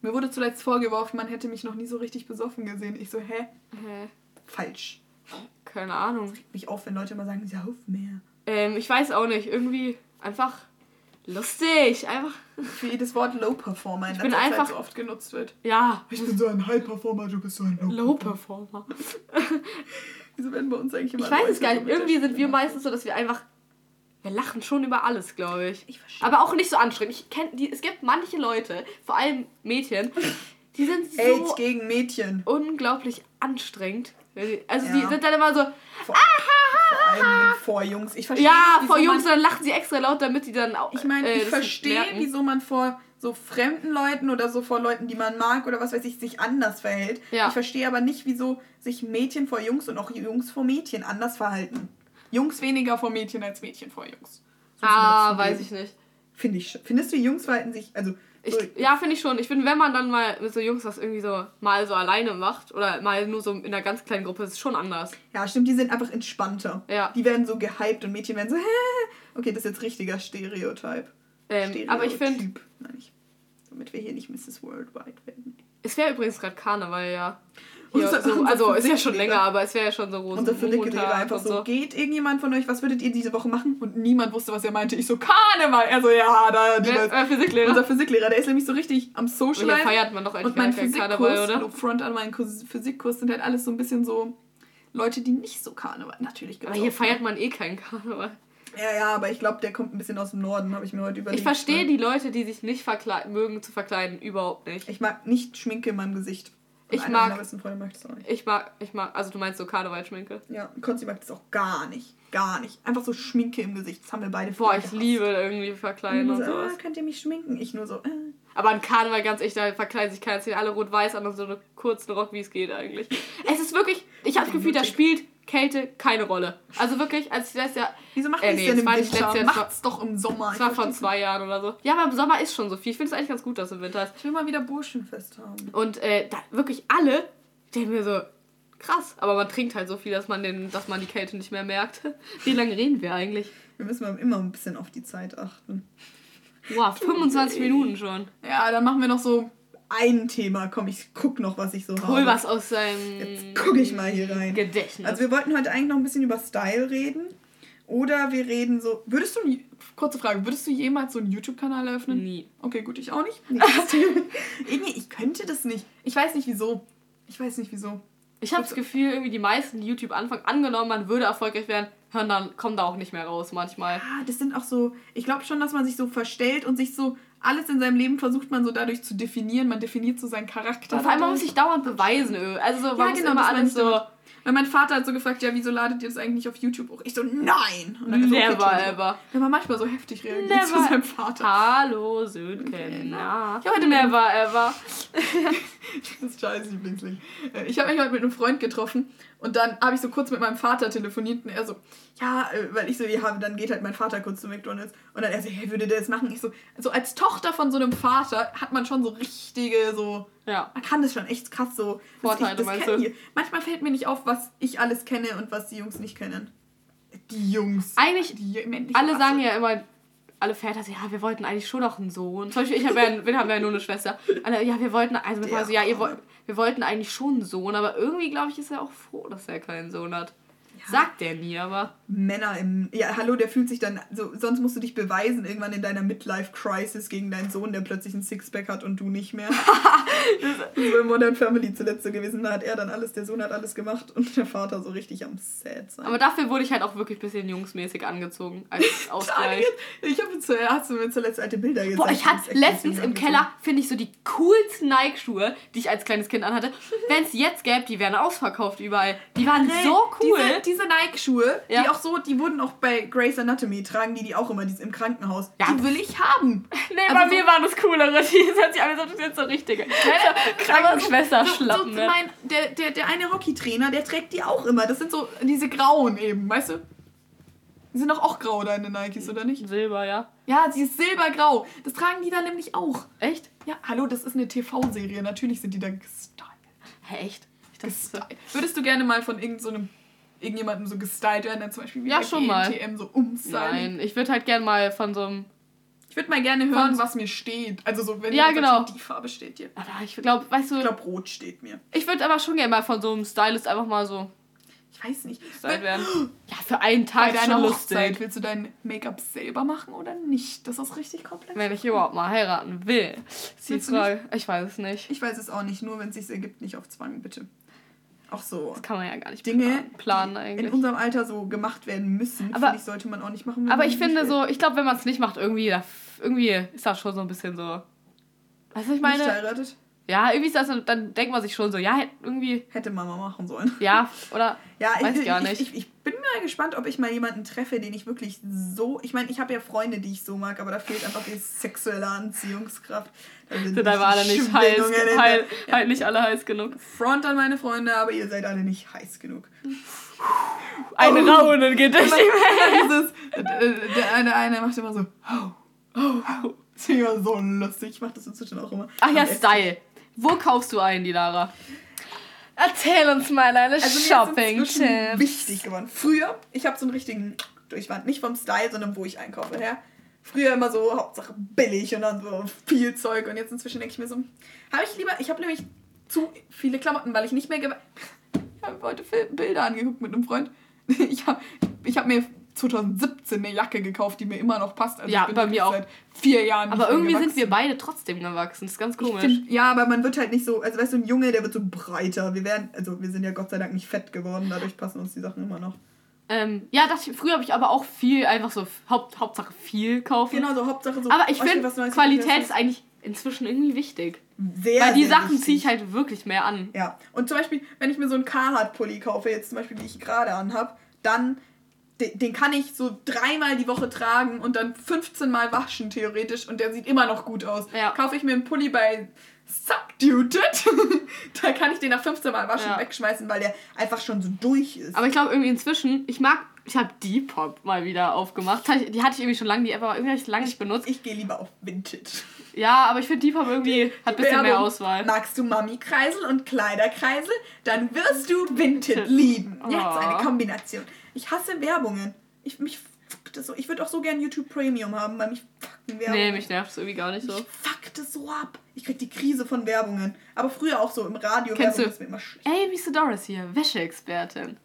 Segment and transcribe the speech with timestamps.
[0.00, 2.96] Mir wurde zuletzt vorgeworfen, man hätte mich noch nie so richtig besoffen gesehen.
[3.00, 3.46] Ich so, hä?
[3.72, 4.08] Hä?
[4.46, 5.00] Falsch.
[5.64, 6.32] Keine Ahnung.
[6.52, 8.20] Mich auf, wenn Leute immer sagen, sie auf mehr.
[8.46, 9.46] Ähm, ich weiß auch nicht.
[9.48, 10.58] Irgendwie einfach
[11.26, 12.06] lustig.
[12.08, 12.32] Einfach,
[12.62, 15.54] Für jedes Wort Low Performer in bin letzter einfach- Zeit so oft genutzt wird.
[15.62, 18.86] ja, Ich bin so ein High Performer, du bist so ein Low, Low Performer.
[20.36, 21.86] Wieso werden bei uns eigentlich immer Ich weiß es gar nicht.
[21.88, 23.40] Irgendwie sind wir meistens so, dass wir einfach.
[24.22, 25.84] Wir lachen schon über alles, glaube ich.
[25.86, 26.26] Ich verstehe.
[26.26, 27.14] Aber auch nicht so anstrengend.
[27.14, 30.10] Ich kenn, die, es gibt manche Leute, vor allem Mädchen,
[30.76, 32.42] die sind so Hate gegen Mädchen.
[32.46, 34.12] unglaublich anstrengend.
[34.34, 35.08] Die- Also die Ja.
[35.10, 35.60] sind dann immer so,
[36.06, 36.16] Vor, vor
[37.06, 38.14] allem vor Jungs.
[38.14, 40.92] Ich verstehe ja, nicht, vor Jungs, dann lachen sie extra laut, damit die dann auch.
[40.92, 45.06] Ich meine, äh, ich verstehe, wieso man vor so fremden Leuten oder so vor Leuten,
[45.06, 47.22] die man mag oder was weiß ich, sich anders verhält.
[47.30, 47.46] Ja.
[47.46, 51.38] Ich verstehe aber nicht, wieso sich Mädchen vor Jungs und auch Jungs vor Mädchen anders
[51.38, 51.88] verhalten.
[52.30, 54.42] Jungs weniger vor Mädchen als Mädchen vor Jungs.
[54.80, 55.94] So Ah, weiß ich nicht.
[56.34, 56.78] Finde ich.
[56.84, 58.12] Findest du, Jungs verhalten sich, also
[58.44, 59.38] Ich, ja, finde ich schon.
[59.38, 62.34] Ich finde, wenn man dann mal mit so Jungs was irgendwie so mal so alleine
[62.34, 65.12] macht oder mal nur so in einer ganz kleinen Gruppe, ist es schon anders.
[65.32, 66.82] ja, stimmt, die sind einfach entspannter.
[66.88, 67.12] Ja.
[67.14, 68.56] Die werden so gehypt und Mädchen werden so,
[69.38, 71.06] okay, das ist jetzt richtiger Stereotyp.
[71.48, 72.60] Ähm, aber ich finde, Stereotyp,
[72.98, 73.12] ich.
[73.70, 74.62] Damit wir hier nicht Mrs.
[74.62, 75.56] Worldwide werden.
[75.82, 77.40] es wäre übrigens gerade Karneval, ja.
[77.94, 80.20] Ja, Unser- so, unser also ist ja schon länger, aber es wäre ja schon so
[80.20, 80.38] groß.
[80.40, 83.76] Unser Physiklehrer einfach so, geht irgendjemand von euch, was würdet ihr diese Woche machen?
[83.80, 84.96] Und niemand wusste, was er meinte.
[84.96, 85.84] Ich so, Karneval.
[85.88, 87.68] Er so, ja, da, Wer- wer Physiklehrer?
[87.68, 89.66] Unser Physiklehrer, der ist nämlich so richtig am Social.
[89.66, 91.70] Hier feiert man doch eigentlich Und mein Physikkurs, Karneval, oder?
[91.70, 94.36] front an meinen Kurs- Physikkurs sind halt alles so ein bisschen so
[94.92, 98.30] Leute, die nicht so Karneval, natürlich Aber hier auch- feiert man eh keinen Karneval.
[98.76, 101.02] Ja, ja, aber ich glaube, der kommt ein bisschen aus dem Norden, habe ich mir
[101.02, 101.38] heute überlegt.
[101.38, 102.84] Ich verstehe weil die Leute, die sich nicht
[103.30, 104.88] mögen zu verkleiden, überhaupt nicht.
[104.88, 106.50] Ich mag nicht Schminke in meinem Gesicht.
[106.90, 108.28] Und Ich mag- meiner besten Freunde mag das auch nicht.
[108.30, 110.42] Ich mag, ich mag, also du meinst so Karnevalschminke.
[110.50, 112.14] Ja, Konzi mag das auch gar nicht.
[112.30, 112.78] Gar nicht.
[112.86, 114.04] Einfach so Schminke im Gesicht.
[114.04, 114.92] Das haben wir beide Boah, ich gehasst.
[114.92, 116.78] liebe irgendwie verkleiden Und und so, ah, sowas.
[116.78, 117.56] könnt ihr mich schminken?
[117.58, 118.08] Ich nur so, äh.
[118.56, 121.56] Aber an Karneval, ganz echt, da verkleiden sich keiner, alle rot-weiß an und so einen
[121.74, 123.08] kurzen Rock, wie es geht eigentlich.
[123.50, 126.58] Es ist wirklich, ich habe das Gefühl, da spielt Kälte keine Rolle.
[126.78, 128.98] Also wirklich, als ich das ja, Wieso macht Äh, nee, denn das im Winter?
[129.00, 130.50] letztes Jahr, Macht's doch im Sommer.
[130.50, 131.74] das war vor zwei Jahren oder so.
[131.82, 132.92] Ja, aber im Sommer ist schon so viel.
[132.92, 134.14] Ich finde es eigentlich ganz gut, dass im Winter ist.
[134.16, 135.68] Ich will mal wieder Burschenfest haben.
[135.72, 137.28] Und äh, da wirklich alle,
[137.74, 138.20] denken mir so,
[138.78, 139.14] krass.
[139.18, 141.64] Aber man trinkt halt so viel, dass man, den, dass man die Kälte nicht mehr
[141.64, 142.00] merkt.
[142.44, 143.50] Wie lange reden wir eigentlich?
[143.76, 145.86] Wir müssen immer ein bisschen auf die Zeit achten.
[146.74, 148.28] Wow, 25 Minuten schon.
[148.42, 149.50] Ja, dann machen wir noch so
[149.88, 150.68] ein Thema.
[150.68, 152.26] Komm, ich guck noch, was ich so Hol habe.
[152.26, 154.54] was aus seinem Jetzt gucke ich mal hier rein.
[154.54, 155.06] Gedächtnis.
[155.06, 157.22] Also wir wollten heute eigentlich noch ein bisschen über Style reden.
[157.86, 159.02] Oder wir reden so.
[159.06, 159.40] Würdest du.
[159.94, 162.24] Kurze Frage, würdest du jemals so einen YouTube-Kanal eröffnen?
[162.24, 162.48] Nie.
[162.62, 163.42] Okay, gut, ich auch nicht.
[163.90, 164.22] Thema.
[164.66, 165.84] Irgendwie, ich könnte das nicht.
[166.02, 166.84] Ich weiß nicht wieso.
[167.26, 168.00] Ich weiß nicht wieso.
[168.40, 171.86] Ich habe das Gefühl, irgendwie die meisten die YouTube anfangen, angenommen, man würde erfolgreich werden,
[172.10, 173.96] hören dann, kommen da auch nicht mehr raus manchmal.
[174.04, 174.94] Ah, das sind auch so.
[175.14, 177.16] Ich glaube schon, dass man sich so verstellt und sich so.
[177.44, 179.68] Alles in seinem Leben versucht man so dadurch zu definieren.
[179.68, 180.96] Man definiert so seinen Charakter.
[180.96, 182.36] Und vor allem, man muss sich dauernd beweisen.
[182.62, 184.00] Also so, man Ja, muss genau, immer das meine alles so.
[184.44, 186.90] Weil mein Vater hat so gefragt, ja, wieso ladet ihr das eigentlich nicht auf YouTube
[186.90, 187.00] hoch?
[187.04, 187.98] Ich so, nein!
[188.04, 188.78] Und dann so, Never Entschuldigung.
[188.94, 189.18] ever.
[189.32, 190.66] Wenn man manchmal so heftig reagiert Never.
[190.66, 191.44] zu seinem Vater.
[191.78, 193.10] Hallo, Södken.
[193.10, 193.58] Ja.
[193.60, 194.74] Ich habe heute Never ever.
[196.20, 197.18] Das ist scheiß Lieblingsling.
[197.52, 200.30] Äh, Ich habe mich heute mit einem Freund getroffen und dann habe ich so kurz
[200.30, 201.76] mit meinem Vater telefoniert und er so,
[202.20, 205.22] ja, äh, weil ich so, ja, dann geht halt mein Vater kurz zu McDonalds und
[205.22, 206.30] dann er so, hey, würde der das machen?
[206.32, 210.26] Ich so, also als Tochter von so einem Vater hat man schon so richtige, so,
[210.46, 210.70] Ja.
[210.74, 212.00] man kann das schon echt krass so.
[212.20, 213.12] Vorteile, ich, meinst du?
[213.34, 216.50] Manchmal fällt mir nicht auf, was ich alles kenne und was die Jungs nicht kennen.
[217.30, 217.94] Die Jungs.
[217.96, 219.18] Eigentlich, Die alle Rasse.
[219.18, 219.84] sagen ja immer,
[220.40, 222.52] alle Väter so, ja, wir wollten eigentlich schon noch einen Sohn.
[222.52, 224.18] Zum Beispiel, ich habe ja, wir haben ja nur eine Schwester.
[224.42, 225.98] Alle, ja, wir wollten, also mit Der so, ja, ihr
[226.46, 229.48] wir wollten eigentlich schon einen Sohn, aber irgendwie, glaube ich, ist er auch froh, dass
[229.48, 230.34] er keinen Sohn hat.
[230.90, 231.94] Sagt der nie, aber.
[232.06, 232.88] Männer im.
[232.92, 234.00] Ja, hallo, der fühlt sich dann.
[234.12, 238.14] So, sonst musst du dich beweisen, irgendwann in deiner Midlife-Crisis gegen deinen Sohn, der plötzlich
[238.14, 239.48] ein Sixpack hat und du nicht mehr.
[240.40, 242.42] ist bei Modern Family zuletzt so gewesen.
[242.42, 245.24] Da hat er dann alles, der Sohn hat alles gemacht und der Vater so richtig
[245.24, 246.06] am Sad sein.
[246.06, 249.64] Aber dafür wurde ich halt auch wirklich ein bisschen jungsmäßig angezogen als Ausgleich.
[250.02, 251.98] ich habe zuerst mir zuletzt alte Bilder gezeigt.
[251.98, 256.04] Boah, ich hatte letztens im Keller, finde ich, so die coolsten Nike-Schuhe, die ich als
[256.04, 256.72] kleines Kind anhatte.
[257.08, 259.16] Wenn es jetzt gäbe, die wären ausverkauft überall.
[259.36, 260.38] Die waren so cool.
[260.38, 261.82] Diese, diese Nike-Schuhe, Ja.
[261.82, 264.82] die auch so, die wurden auch bei Grey's Anatomy, tragen die die auch immer die
[264.82, 265.50] im Krankenhaus.
[265.60, 265.66] Ja.
[265.72, 266.68] Die will ich haben.
[266.94, 268.20] Nee, Also bei so- mir waren das coolere.
[268.22, 269.86] Die sind sich alle so, das sind so richtige.
[270.58, 271.84] Krankenschwester-Schlappen.
[271.86, 272.06] So, so ne?
[272.06, 274.86] mein, der, der, der eine Hockeytrainer, der trägt die auch immer.
[274.86, 276.82] Das sind so diese grauen eben, weißt du?
[277.92, 279.68] Die sind doch auch grau, deine Nikes, oder nicht?
[279.68, 280.28] Silber, ja.
[280.46, 281.64] Ja, sie ist silbergrau.
[281.84, 283.06] Das tragen die dann nämlich auch.
[283.20, 283.50] Echt?
[283.66, 285.22] Ja, hallo, das ist eine TV-Serie.
[285.22, 286.40] Natürlich sind die da gestylt.
[287.02, 287.46] Hä, echt?
[287.80, 288.24] Gestylt.
[288.52, 289.88] Würdest du gerne mal von irgend so einem,
[290.44, 292.70] irgendjemandem so gestylt werden, dann zum Beispiel wie Ja, bei schon mal.
[292.70, 293.70] GNTM so umstylen?
[293.96, 295.44] Nein, ich würde halt gern mal von so einem.
[296.08, 297.80] Ich würde mal gerne hören, was mir steht.
[297.84, 298.78] Also so, wenn Ja, genau.
[298.78, 299.70] sagt, die Farbe steht dir.
[299.74, 301.80] Aber ich glaube, weißt du, Ich glaube, rot steht mir.
[301.92, 304.30] ich würde aber schon gerne mal von so einem Stylist einfach mal so
[304.92, 305.42] Ich weiß nicht.
[305.42, 306.04] gestylt werden.
[306.46, 308.20] Ja, für einen Bei Tag ist deiner Hochzeit lustig.
[308.20, 310.68] willst du dein Make-up selber machen oder nicht?
[310.68, 311.58] Das ist richtig komplex.
[311.58, 313.16] Wenn ich überhaupt mal heiraten will.
[313.58, 314.20] Ist die Frage.
[314.32, 315.10] Ich weiß es nicht.
[315.10, 317.48] Ich weiß es auch nicht, nur wenn es sich ergibt, nicht auf Zwang, bitte.
[318.34, 320.66] Auch so Das kann man ja gar nicht Dinge, planen, eigentlich.
[320.66, 323.70] in unserem Alter so gemacht werden müssen, Aber- ich, sollte man auch nicht machen.
[323.70, 325.74] Aber ich nicht finde so, ich glaube, wenn man es nicht macht, irgendwie,
[326.20, 327.62] irgendwie ist das schon so ein bisschen so.
[327.62, 329.24] Weißt du, was ich Nicht meine?
[329.24, 333.16] heiratet, Ja, irgendwie ist das dann denkt man sich schon so, ja, irgendwie, hätte Mama
[333.16, 333.72] machen sollen.
[333.80, 334.58] ja, oder.
[334.80, 335.60] Ja, Weiß ich, gar ich, nicht.
[335.62, 338.40] Ich, ich bin mal gespannt, ob ich mal jemanden treffe, den ich wirklich
[338.74, 339.00] so.
[339.02, 341.38] Ich meine, ich habe ja Freunde, die ich so mag, aber da fehlt einfach die
[341.38, 343.10] sexuelle Anziehungskraft.
[343.48, 344.80] Da sind Sind einfach alle nicht heiß,
[345.16, 346.72] halt, der- halt nicht alle heiß genug.
[346.98, 349.48] Front an meine Freunde, aber ihr seid alle nicht heiß genug.
[350.96, 351.30] Ein Oh.
[351.30, 355.50] Raunen geht durch die äh, der eine, eine macht immer so, oh,
[355.96, 356.00] oh,
[356.44, 356.54] oh.
[356.74, 357.90] Das ich immer so lustig.
[357.90, 358.88] Ich mache das inzwischen auch immer.
[359.00, 359.24] Ach ja.
[359.24, 359.76] Style.
[360.16, 361.52] Wo kaufst du ein, die Lara?
[362.56, 365.18] Erzähl uns mal deine Also mir ist inzwischen Shopping-Tipps.
[365.18, 365.88] wichtig geworden.
[365.92, 367.36] Früher, ich habe so einen richtigen
[367.68, 369.78] Durchwand, nicht vom Style, sondern wo ich einkaufe her.
[370.22, 373.98] Früher immer so Hauptsache billig und dann so viel Zeug und jetzt inzwischen denke ich
[373.98, 374.16] mir so,
[374.72, 375.64] habe ich lieber, ich habe nämlich
[376.08, 377.58] zu viele Klamotten, weil ich nicht mehr...
[377.58, 380.50] Ich habe heute Bilder angeguckt mit einem Freund.
[380.86, 381.40] Ich habe
[381.82, 385.00] ich hab mir 2017 eine Jacke gekauft, die mir immer noch passt.
[385.00, 385.72] Also Ja, ich bin bei mir auch.
[385.72, 388.66] Seit vier Jahren Aber irgendwie sind wir beide trotzdem gewachsen.
[388.66, 389.22] Das ist ganz Ich komisch.
[389.22, 391.52] find, ja, aber man wird halt nicht so, also weißt du, ein Junge, der wird
[391.52, 392.34] so breiter.
[392.34, 395.14] Wir werden, also wir sind ja Gott sei Dank nicht fett geworden, dadurch passen uns
[395.14, 395.74] die Sachen immer noch.
[396.28, 400.36] ähm, ja, das, früher habe ich aber auch viel, einfach so Haupt, Hauptsache viel kaufen.
[400.36, 401.10] Genau, so Hauptsache so.
[401.10, 404.18] Aber ich finde, Qualität ist eigentlich inzwischen irgendwie wichtig.
[404.62, 406.70] sehr, Weil die sehr Sachen ziehe ich halt wirklich mehr an.
[406.74, 409.84] Ja, und zum Beispiel, wenn ich mir so einen Carhartt-Pulli kaufe, jetzt zum Beispiel, die
[409.84, 411.36] ich gerade anhab, dann,
[412.00, 416.48] den, den kann ich so dreimal die Woche tragen und dann 15 Mal waschen, theoretisch,
[416.48, 417.66] und der sieht immer noch gut aus.
[417.72, 417.90] Ja.
[417.90, 419.08] Kaufe ich mir einen Pulli bei
[419.46, 420.64] Subduted,
[421.42, 422.78] da kann ich den nach 15 Mal waschen Ja.
[422.78, 424.96] wegschmeißen, weil der einfach schon so durch ist.
[424.96, 428.66] Aber ich glaube irgendwie inzwischen, ich mag, ich habe Depop mal wieder aufgemacht.
[428.66, 430.88] Die hatte ich irgendwie schon lange, die App, aber irgendwie habe ich lange nicht benutzt.
[430.88, 432.22] ich gehe lieber auf Vintage.
[432.54, 434.66] Ja, aber ich finde Depop irgendwie hat ein bisschen mehr Werbung.
[434.66, 435.04] Auswahl.
[435.04, 437.32] Magst du Mami-Kreisel und Kleiderkreisel?
[437.64, 439.60] Dann wirst du Vinted lieben.
[439.68, 440.84] Jetzt eine Kombination.
[441.14, 442.14] Ich hasse Werbungen.
[442.42, 443.54] Ich, mich fuckt das so.
[443.54, 446.12] Ich würde auch so gern YouTube Premium haben, weil mich fucken Werbungen.
[446.20, 447.32] Nee, mich nervt es irgendwie gar nicht so.
[447.34, 448.58] Mich fuckt das so ab.
[448.74, 450.14] Ich krieg die Krise von Werbungen.
[450.34, 451.54] Aber früher auch so im Radio.
[451.54, 452.46] Kennst Werbung du- ist mir immer schlecht.
[452.46, 453.48] Ey, wie ist Doris hier?
[453.54, 454.56] Wäscheexpertin.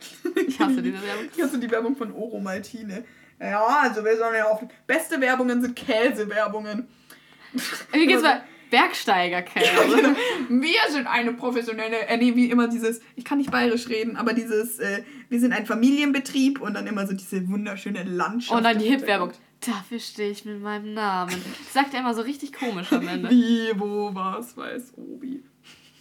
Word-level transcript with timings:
Ich 0.48 0.60
hasse 0.60 0.82
diese 0.82 1.02
Werbung. 1.02 1.26
Kennst 1.36 1.54
du 1.54 1.58
die 1.60 1.70
Werbung 1.72 1.96
von 1.96 2.12
Oro 2.14 2.40
Maltine? 2.40 3.04
Ja, 3.40 3.66
also 3.84 4.04
wir 4.04 4.18
sollen 4.18 4.36
ja 4.36 4.46
auf. 4.50 4.62
Beste 4.88 5.22
Werbungen 5.22 5.62
sind 5.62 5.76
Käsewerbungen. 5.76 6.88
Wie 7.94 8.06
geht's 8.06 8.22
bei 8.22 8.42
Bergsteigerkäse? 8.70 9.66
Genau. 9.96 10.16
Wir 10.50 10.80
sind 10.92 11.08
eine 11.08 11.34
professionelle, 11.34 12.02
äh, 12.08 12.18
nee, 12.18 12.36
wie 12.36 12.50
immer 12.52 12.68
dieses, 12.68 13.02
ich 13.16 13.24
kann 13.26 13.38
nicht 13.38 13.50
bayerisch 13.52 13.88
reden, 13.90 14.18
aber 14.18 14.34
dieses, 14.34 14.78
äh, 14.80 15.04
wir 15.30 15.40
sind 15.40 15.54
ein 15.54 15.66
Familienbetrieb 15.66 16.60
und 16.60 16.74
dann 16.74 16.88
immer 16.88 17.08
so 17.08 17.14
diese 17.14 17.48
wunderschöne 17.48 18.04
Landschaft. 18.04 18.58
Und 18.58 18.64
dann 18.64 18.80
die 18.80 18.86
Hip-Werbung. 18.86 19.32
Dafür 19.66 20.00
stehe 20.00 20.32
ich 20.32 20.46
mit 20.46 20.62
meinem 20.62 20.94
Namen. 20.94 21.36
Das 21.64 21.74
sagt 21.74 21.94
er 21.94 22.00
immer 22.00 22.14
so 22.14 22.22
richtig 22.22 22.54
komisch 22.54 22.92
am 22.92 23.08
Ende. 23.08 23.30
Wie, 23.30 23.72
wo, 23.76 24.14
was, 24.14 24.56
weiß, 24.56 24.94
Obi. 24.96 25.44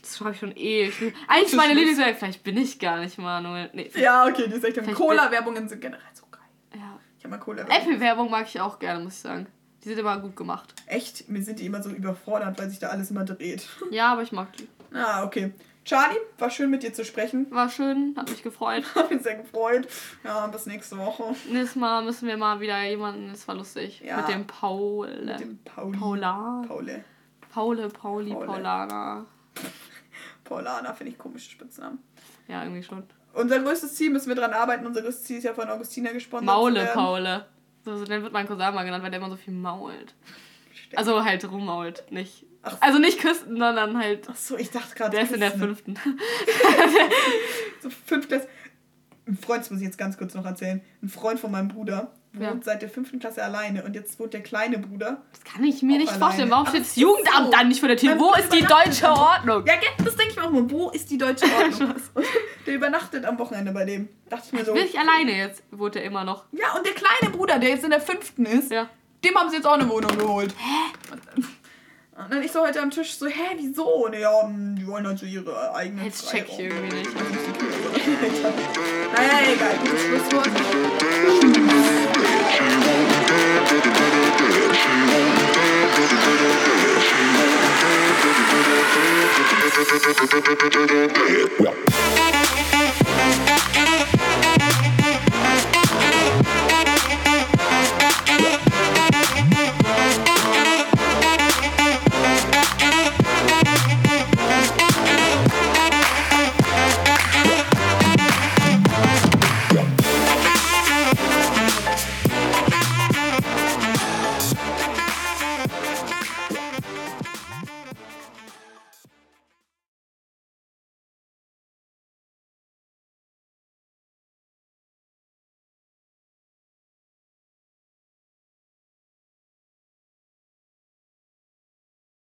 Das 0.00 0.16
schreibe 0.16 0.30
ich 0.30 0.38
schon 0.38 0.56
ewig. 0.56 1.14
Eigentlich 1.26 1.54
meine 1.54 1.74
Lieblingswerbung. 1.74 2.16
Vielleicht 2.16 2.44
bin 2.44 2.56
ich 2.56 2.78
gar 2.78 2.98
nicht 3.00 3.18
Manuel. 3.18 3.68
Nee. 3.74 3.90
Ja, 3.96 4.26
okay, 4.26 4.44
die 4.46 4.54
ist 4.54 4.64
echt 4.64 4.94
Cola-Werbungen 4.94 5.68
sind 5.68 5.80
generell 5.80 6.02
so 6.14 6.24
geil. 6.30 6.40
Ja. 6.74 6.98
Ich 7.18 7.24
habe 7.24 7.36
mal 7.36 7.38
Cola-Werbung. 7.38 7.76
Apple-Werbung 7.76 8.30
mag 8.30 8.46
ich 8.48 8.60
auch 8.60 8.78
gerne, 8.78 9.02
muss 9.02 9.14
ich 9.14 9.20
sagen. 9.20 9.46
Die 9.82 9.88
sind 9.88 9.98
immer 9.98 10.18
gut 10.18 10.36
gemacht. 10.36 10.74
Echt, 10.86 11.28
mir 11.28 11.42
sind 11.42 11.58
die 11.58 11.66
immer 11.66 11.82
so 11.82 11.90
überfordert, 11.90 12.58
weil 12.58 12.70
sich 12.70 12.78
da 12.78 12.88
alles 12.88 13.10
immer 13.10 13.24
dreht. 13.24 13.68
Ja, 13.90 14.12
aber 14.12 14.22
ich 14.22 14.32
mag 14.32 14.56
die. 14.56 14.68
Ah, 14.94 15.24
okay. 15.24 15.52
Charlie, 15.88 16.18
war 16.36 16.50
schön 16.50 16.68
mit 16.68 16.82
dir 16.82 16.92
zu 16.92 17.02
sprechen. 17.02 17.46
War 17.50 17.70
schön, 17.70 18.12
hat 18.14 18.28
mich 18.28 18.42
gefreut. 18.42 18.84
Hab 18.94 19.10
mich 19.10 19.22
sehr 19.22 19.36
gefreut. 19.36 19.88
Ja, 20.22 20.46
bis 20.48 20.66
nächste 20.66 20.98
Woche. 20.98 21.34
Nächstes 21.50 21.76
Mal 21.76 22.04
müssen 22.04 22.28
wir 22.28 22.36
mal 22.36 22.60
wieder 22.60 22.82
jemanden, 22.84 23.30
das 23.30 23.48
war 23.48 23.54
lustig. 23.54 24.02
Ja. 24.04 24.18
Mit 24.18 24.28
dem 24.28 24.46
Paul. 24.46 25.24
Mit 25.24 25.40
dem 25.40 25.58
Pauli. 25.64 25.96
Paula. 25.98 26.64
Paule. 26.68 27.04
Paule, 27.50 27.88
Pauli, 27.88 28.32
Paule. 28.34 28.46
Paulana. 28.46 29.26
Paulana 30.44 30.92
finde 30.92 31.12
ich 31.12 31.18
komische 31.18 31.50
Spitznamen. 31.52 32.00
Ja, 32.48 32.64
irgendwie 32.64 32.82
schon. 32.82 33.04
Unser 33.32 33.60
größtes 33.60 33.94
Ziel 33.94 34.10
müssen 34.10 34.28
wir 34.28 34.36
dran 34.36 34.52
arbeiten. 34.52 34.84
Unser 34.84 35.00
größtes 35.00 35.24
Ziel 35.24 35.38
ist 35.38 35.44
ja 35.44 35.54
von 35.54 35.70
Augustina 35.70 36.12
gesponsert. 36.12 36.54
Maule. 36.54 36.84
Paule. 36.92 37.46
So, 37.86 37.96
so 37.96 38.04
dann 38.04 38.22
wird 38.22 38.34
mein 38.34 38.46
Cousin 38.46 38.74
mal 38.74 38.84
genannt, 38.84 39.02
weil 39.02 39.10
der 39.10 39.20
immer 39.20 39.30
so 39.30 39.36
viel 39.36 39.54
mault. 39.54 40.14
Also 40.94 41.24
halt 41.24 41.50
rummault, 41.50 42.04
nicht. 42.10 42.44
Ach. 42.74 42.76
Also 42.80 42.98
nicht 42.98 43.20
küssen, 43.20 43.56
sondern 43.58 43.98
halt. 43.98 44.28
Achso, 44.28 44.56
ich 44.56 44.70
dachte 44.70 44.94
gerade. 44.94 45.10
Der 45.16 45.22
ist 45.24 45.32
in 45.32 45.40
der 45.40 45.50
fünften. 45.52 45.96
So 47.82 47.90
Fünftklässler. 48.06 48.48
Ein 49.26 49.36
Freund, 49.36 49.60
das 49.60 49.70
muss 49.70 49.80
ich 49.80 49.86
jetzt 49.86 49.98
ganz 49.98 50.16
kurz 50.16 50.34
noch 50.34 50.46
erzählen. 50.46 50.80
Ein 51.02 51.08
Freund 51.08 51.38
von 51.38 51.50
meinem 51.50 51.68
Bruder 51.68 52.12
wohnt 52.32 52.42
Ja. 52.42 52.56
seit 52.62 52.82
der 52.82 52.88
fünften 52.88 53.18
Klasse 53.18 53.42
alleine 53.44 53.84
und 53.84 53.94
jetzt 53.94 54.18
wohnt 54.18 54.32
der 54.32 54.42
kleine 54.42 54.78
Bruder. 54.78 55.22
Das 55.32 55.44
kann 55.44 55.62
ich 55.64 55.82
mir 55.82 55.98
nicht 55.98 56.08
alleine. 56.08 56.24
vorstellen. 56.24 56.50
Warum 56.50 56.64
Ach 56.66 56.70
steht 56.70 56.82
das 56.82 56.94
so. 56.94 57.00
Jugendamt 57.02 57.52
dann 57.52 57.68
nicht 57.68 57.80
vor 57.80 57.88
der 57.88 57.98
Tür? 57.98 58.10
Mein 58.10 58.20
Wo 58.20 58.32
ist 58.34 58.52
die 58.52 58.62
deutsche 58.62 59.08
Ordnung? 59.10 59.64
Ja, 59.66 59.74
das 60.02 60.16
denke 60.16 60.30
ich 60.32 60.36
mir 60.36 60.44
auch 60.44 60.50
mal. 60.50 60.70
Wo 60.70 60.90
ist 60.90 61.10
die 61.10 61.18
deutsche 61.18 61.44
Ordnung? 61.62 61.94
Und 62.14 62.24
der 62.66 62.74
übernachtet 62.74 63.24
am 63.26 63.38
Wochenende 63.38 63.72
bei 63.72 63.84
dem. 63.84 64.08
Dachte 64.30 64.44
ich 64.46 64.52
mir 64.52 64.64
so. 64.64 64.74
Will 64.74 64.84
ich 64.84 64.98
alleine 64.98 65.36
jetzt? 65.36 65.62
Wohnt 65.70 65.94
er 65.96 66.02
immer 66.04 66.24
noch? 66.24 66.44
Ja, 66.52 66.74
und 66.76 66.86
der 66.86 66.94
kleine 66.94 67.30
Bruder, 67.36 67.58
der 67.58 67.68
jetzt 67.70 67.84
in 67.84 67.90
der 67.90 68.00
fünften 68.00 68.46
ist, 68.46 68.70
Ja. 68.72 68.88
dem 69.24 69.34
haben 69.36 69.50
sie 69.50 69.56
jetzt 69.56 69.66
auch 69.66 69.74
eine 69.74 69.88
Wohnung 69.88 70.16
geholt. 70.16 70.54
Hä? 70.58 71.14
Und 72.18 72.32
dann 72.32 72.42
ich 72.42 72.50
so 72.50 72.66
heute 72.66 72.82
am 72.82 72.90
Tisch 72.90 73.14
so, 73.14 73.26
hä, 73.28 73.54
wieso? 73.58 74.06
Und 74.06 74.18
ja, 74.18 74.50
die 74.50 74.84
wollen 74.88 75.06
halt 75.06 75.20
so 75.20 75.26
ihre 75.26 75.72
eigenen 75.72 76.04
Jetzt 76.04 76.28
check 76.28 76.48
ich 76.48 76.58
irgendwie 76.58 76.96
nicht. 76.96 77.14
Naja, 79.14 79.52
egal, 79.54 79.78
gutes 79.78 80.02
Schlusswort. 80.02 80.48
Well. 91.60 92.47